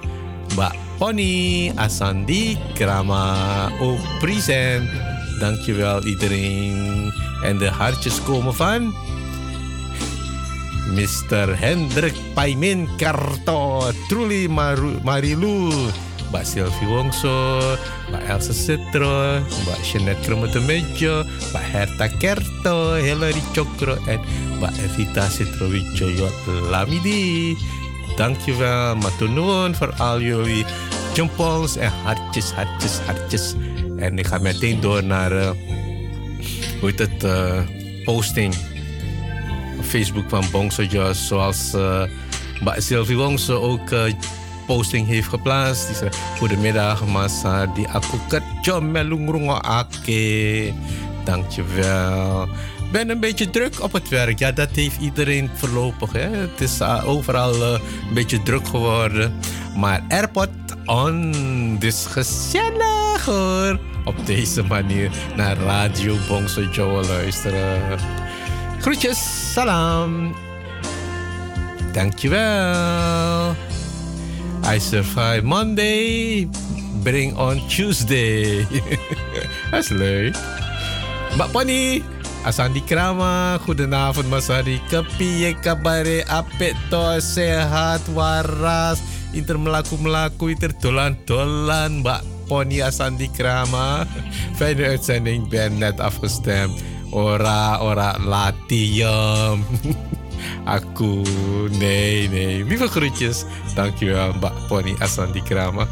[0.57, 4.89] Mbak Pony, Asandi, Krama ook present.
[5.37, 7.13] Dankjewel iedereen.
[7.45, 8.95] En de hartjes komen van...
[10.93, 11.57] Mr.
[11.57, 15.73] Hendrik Paimin Karto, Truly Maru, Marilu,
[16.29, 17.61] Mbak Sylvie Wongso,
[18.13, 24.21] Mbak Elsa Citro, Mbak Jeanette Kromotemejo, Mbak Herta Kerto, Hillary Chokro en
[24.61, 25.29] Mbak Evita
[26.71, 27.57] Lamidi.
[28.17, 30.65] Dankjewel, Matunuun, voor al jullie
[31.15, 33.55] jumpols en hartjes, hartjes, hartjes.
[33.97, 35.51] En ik ga meteen door naar, uh,
[36.97, 37.61] het, uh,
[38.05, 38.72] posting.
[39.83, 42.03] Facebook van Bongso zoals uh,
[42.77, 44.03] Sylvie Wongso ook uh,
[44.67, 45.87] posting heeft geplaatst.
[45.87, 50.73] Die zei, goedemiddag massa, die aku kerja melungrongo ake.
[51.25, 52.49] Dankjewel.
[52.93, 54.39] ben een beetje druk op het werk.
[54.39, 56.13] Ja, dat heeft iedereen voorlopig.
[56.13, 56.29] Hè.
[56.29, 57.81] Het is uh, overal een
[58.15, 59.35] beetje druk geworden.
[59.77, 60.51] Maar airport
[60.85, 61.77] on.
[61.79, 63.79] Dus gezellig hoor.
[64.05, 67.99] Op deze manier naar Radio Bongso Joe luisteren.
[68.83, 69.15] Groetjes,
[69.55, 70.35] salam.
[71.95, 73.55] Dankjewel.
[74.67, 76.51] I survive Monday.
[77.07, 78.67] Bring on Tuesday.
[79.71, 80.35] Dat leuk.
[81.39, 82.03] Mbak Pony,
[82.43, 84.83] Asandi Krama, goedenavond Masari.
[84.91, 88.99] Kepiye kabare apik to sehat waras.
[89.31, 94.11] Inter melaku-melaku, inter dolan-dolan Mbak Pony Asandi Krama.
[94.59, 96.75] Fijne uitzending, ben net afgestemd.
[97.13, 99.61] Ora, ora, latium.
[100.65, 101.21] Aku,
[101.77, 102.65] nee, nee.
[102.65, 103.45] Lieve groetjes.
[103.77, 105.85] Dankjewel Mbak Pony Asandi Krama.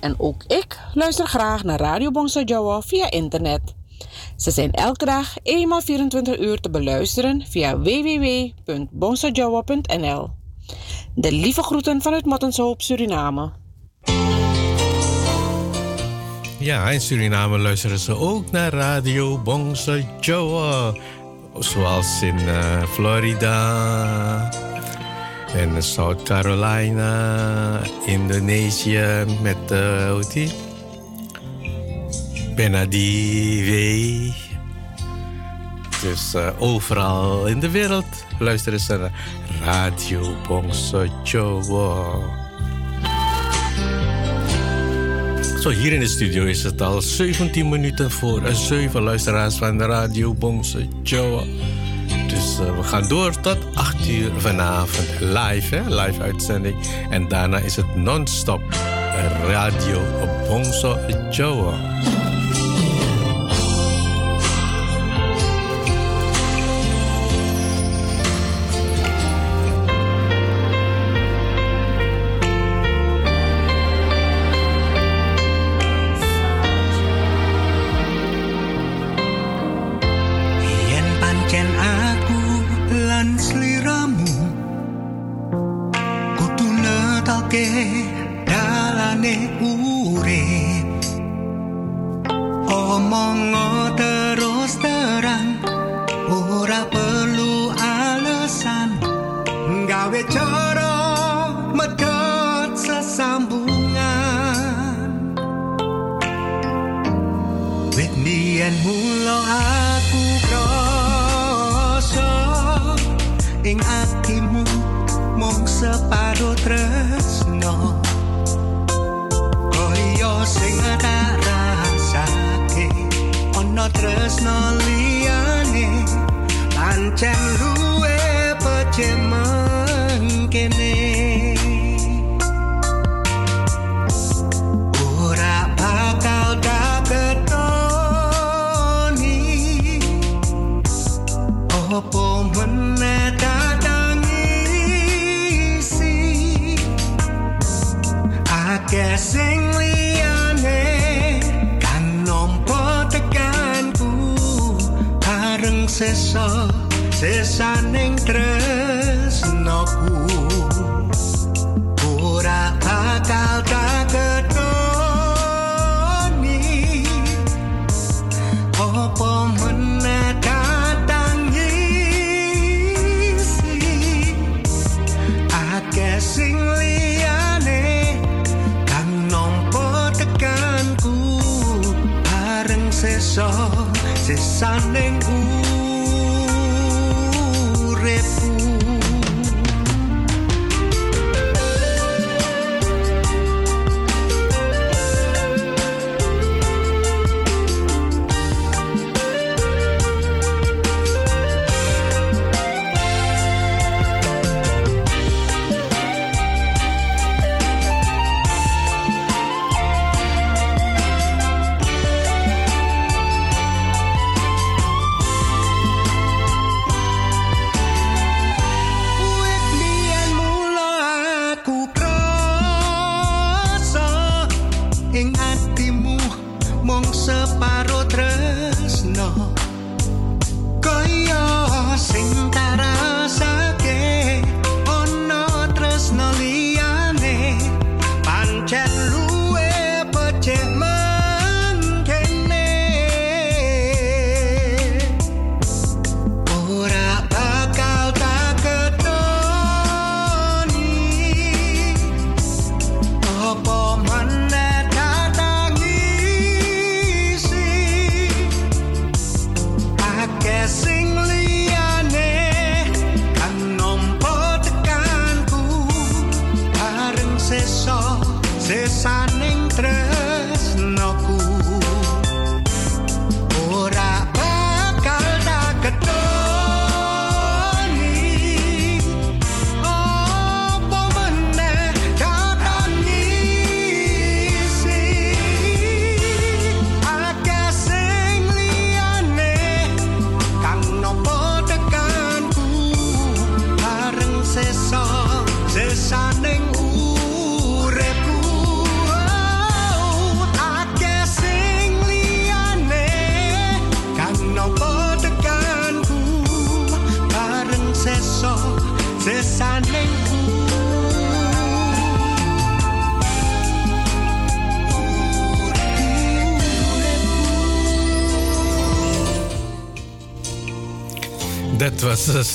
[0.00, 3.60] En ook ik luister graag naar Radio Bongso Jowo via internet.
[4.36, 10.30] Ze zijn elke dag eenmaal 24 uur te beluisteren via www.bongsojowo.nl.
[11.14, 13.52] De lieve groeten vanuit Mattenshoop, Suriname.
[16.58, 20.94] Ja, in Suriname luisteren ze ook naar Radio Bongso Joa.
[21.58, 24.48] Zoals in eh, Florida
[25.54, 30.52] en South Carolina, Indonesië met hoe heet die?
[32.54, 34.32] Benadiwe.
[36.02, 39.12] Dus eh, overal in de wereld luisteren ze naar
[39.64, 42.20] Radio Bongso Joa.
[45.60, 49.86] Zo, hier in de studio is het al 17 minuten voor 7 luisteraars van de
[49.86, 51.42] Radio Bongse Joa.
[52.28, 56.02] Dus eh, we gaan door tot 8 uur vanavond live, hè?
[56.02, 56.76] live uitzending.
[57.10, 58.62] En daarna is het non-stop
[59.48, 60.00] Radio
[60.48, 62.23] Bongse Joa.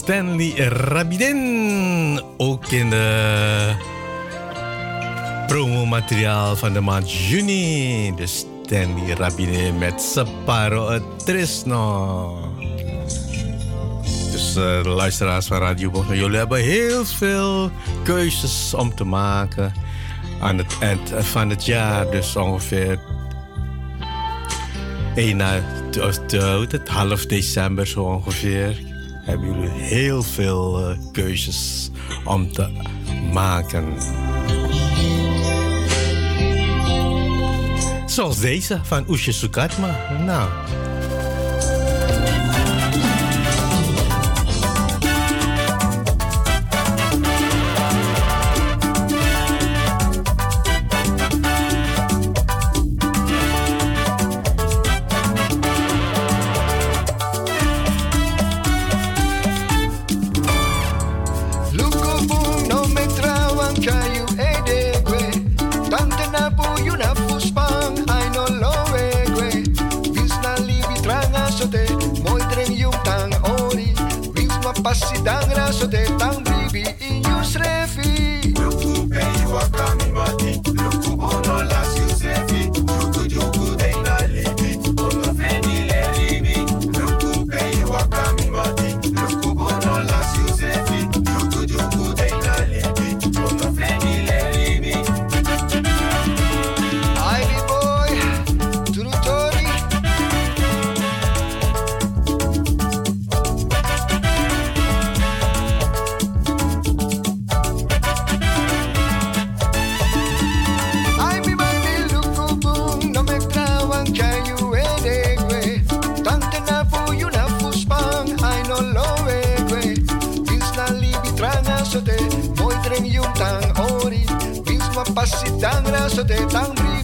[0.09, 2.21] Stanley Rabidin.
[2.37, 3.75] Ook in de
[5.47, 8.13] promomateriaal van de maand juni.
[8.15, 12.37] De Stanley Rabiden met Separo Trisno.
[14.31, 17.71] Dus uh, de luisteraars van Radio Bongo, jullie hebben heel veel
[18.03, 19.73] keuzes om te maken
[20.41, 22.11] aan het eind van het jaar.
[22.11, 22.99] Dus ongeveer
[25.15, 25.59] 1 na
[26.85, 28.88] half december zo ongeveer
[29.29, 31.89] hebben jullie heel veel eh, keuzes
[32.25, 32.69] om te
[33.33, 33.93] maken.
[38.05, 39.95] Zoals deze van Oesje Sukatma.
[40.25, 40.49] Nou.
[126.09, 126.98] se détendre.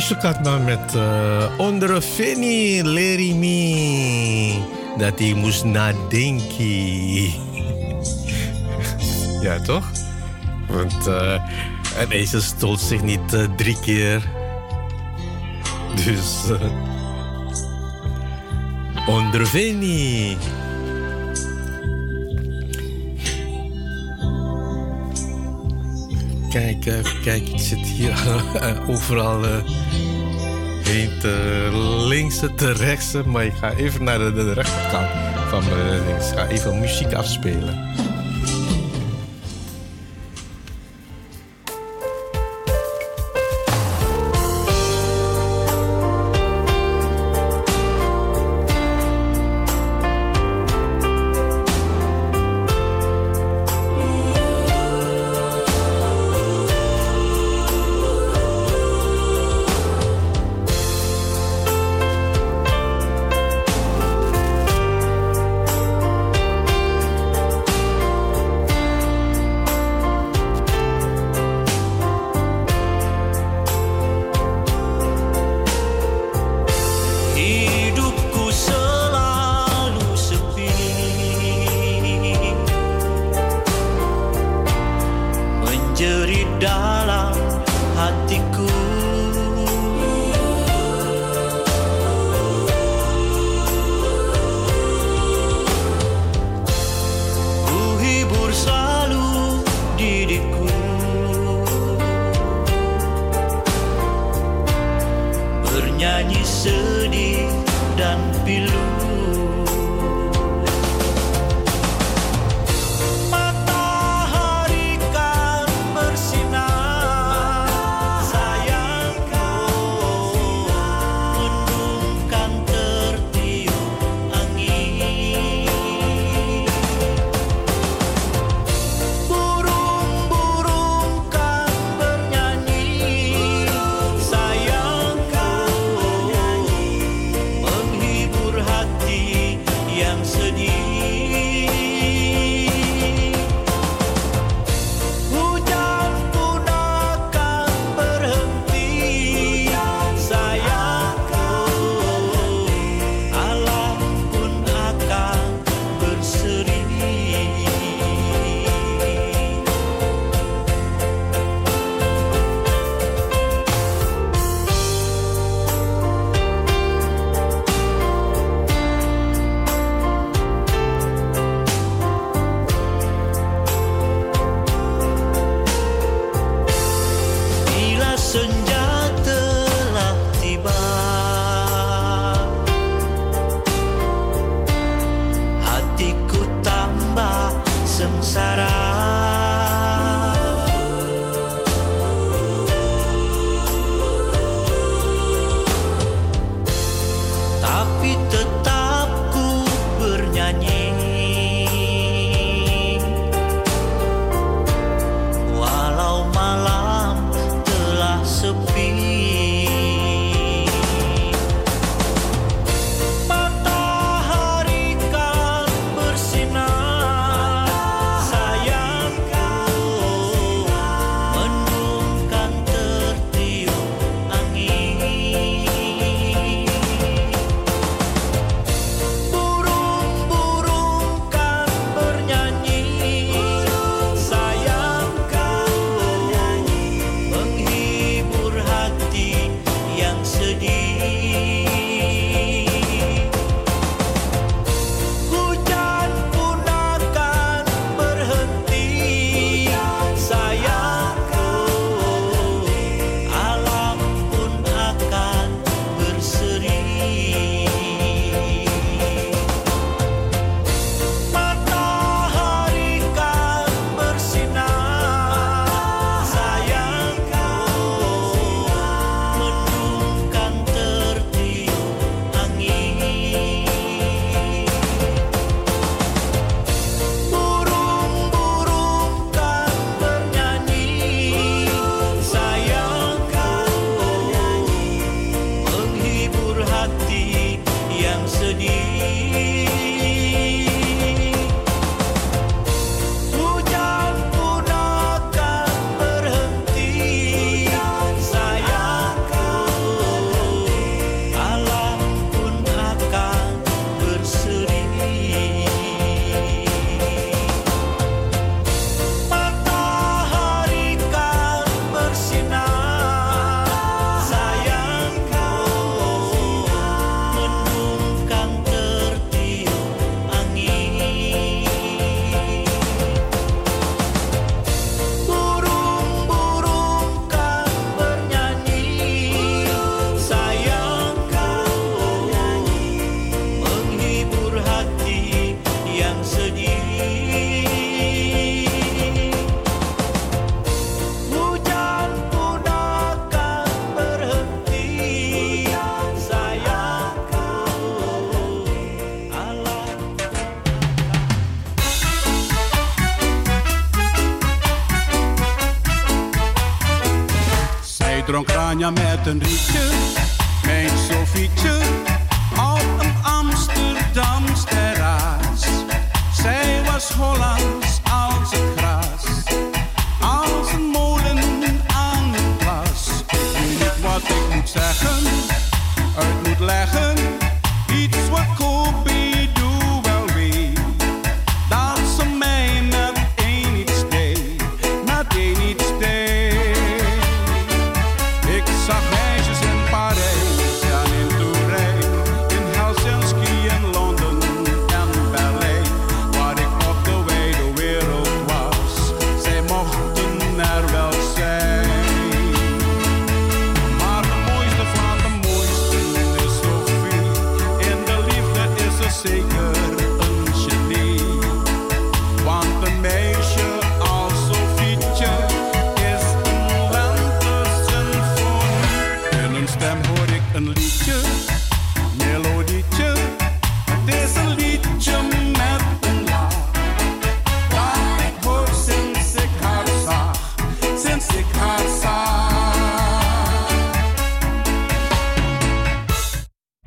[0.00, 4.58] Sukatma met uh, Onder Fini Lerimi.
[4.98, 7.24] Dat hij moest nadenken.
[9.46, 9.90] ja, toch?
[10.68, 11.42] Want uh,
[11.98, 14.22] een ezel stoot zich niet uh, drie keer.
[16.04, 16.42] Dus...
[16.50, 16.60] Uh,
[19.06, 20.36] onder Fini.
[26.54, 28.12] Kijk, even kijk, ik zit hier
[28.90, 29.56] overal uh,
[30.82, 31.68] heen te
[32.08, 33.22] linkse, te rechtse.
[33.26, 35.08] Maar ik ga even naar de, rechterkant
[35.48, 35.62] van
[36.06, 36.30] links.
[36.30, 37.93] Ik ga even muziek afspelen.
[359.26, 360.13] Een rietje,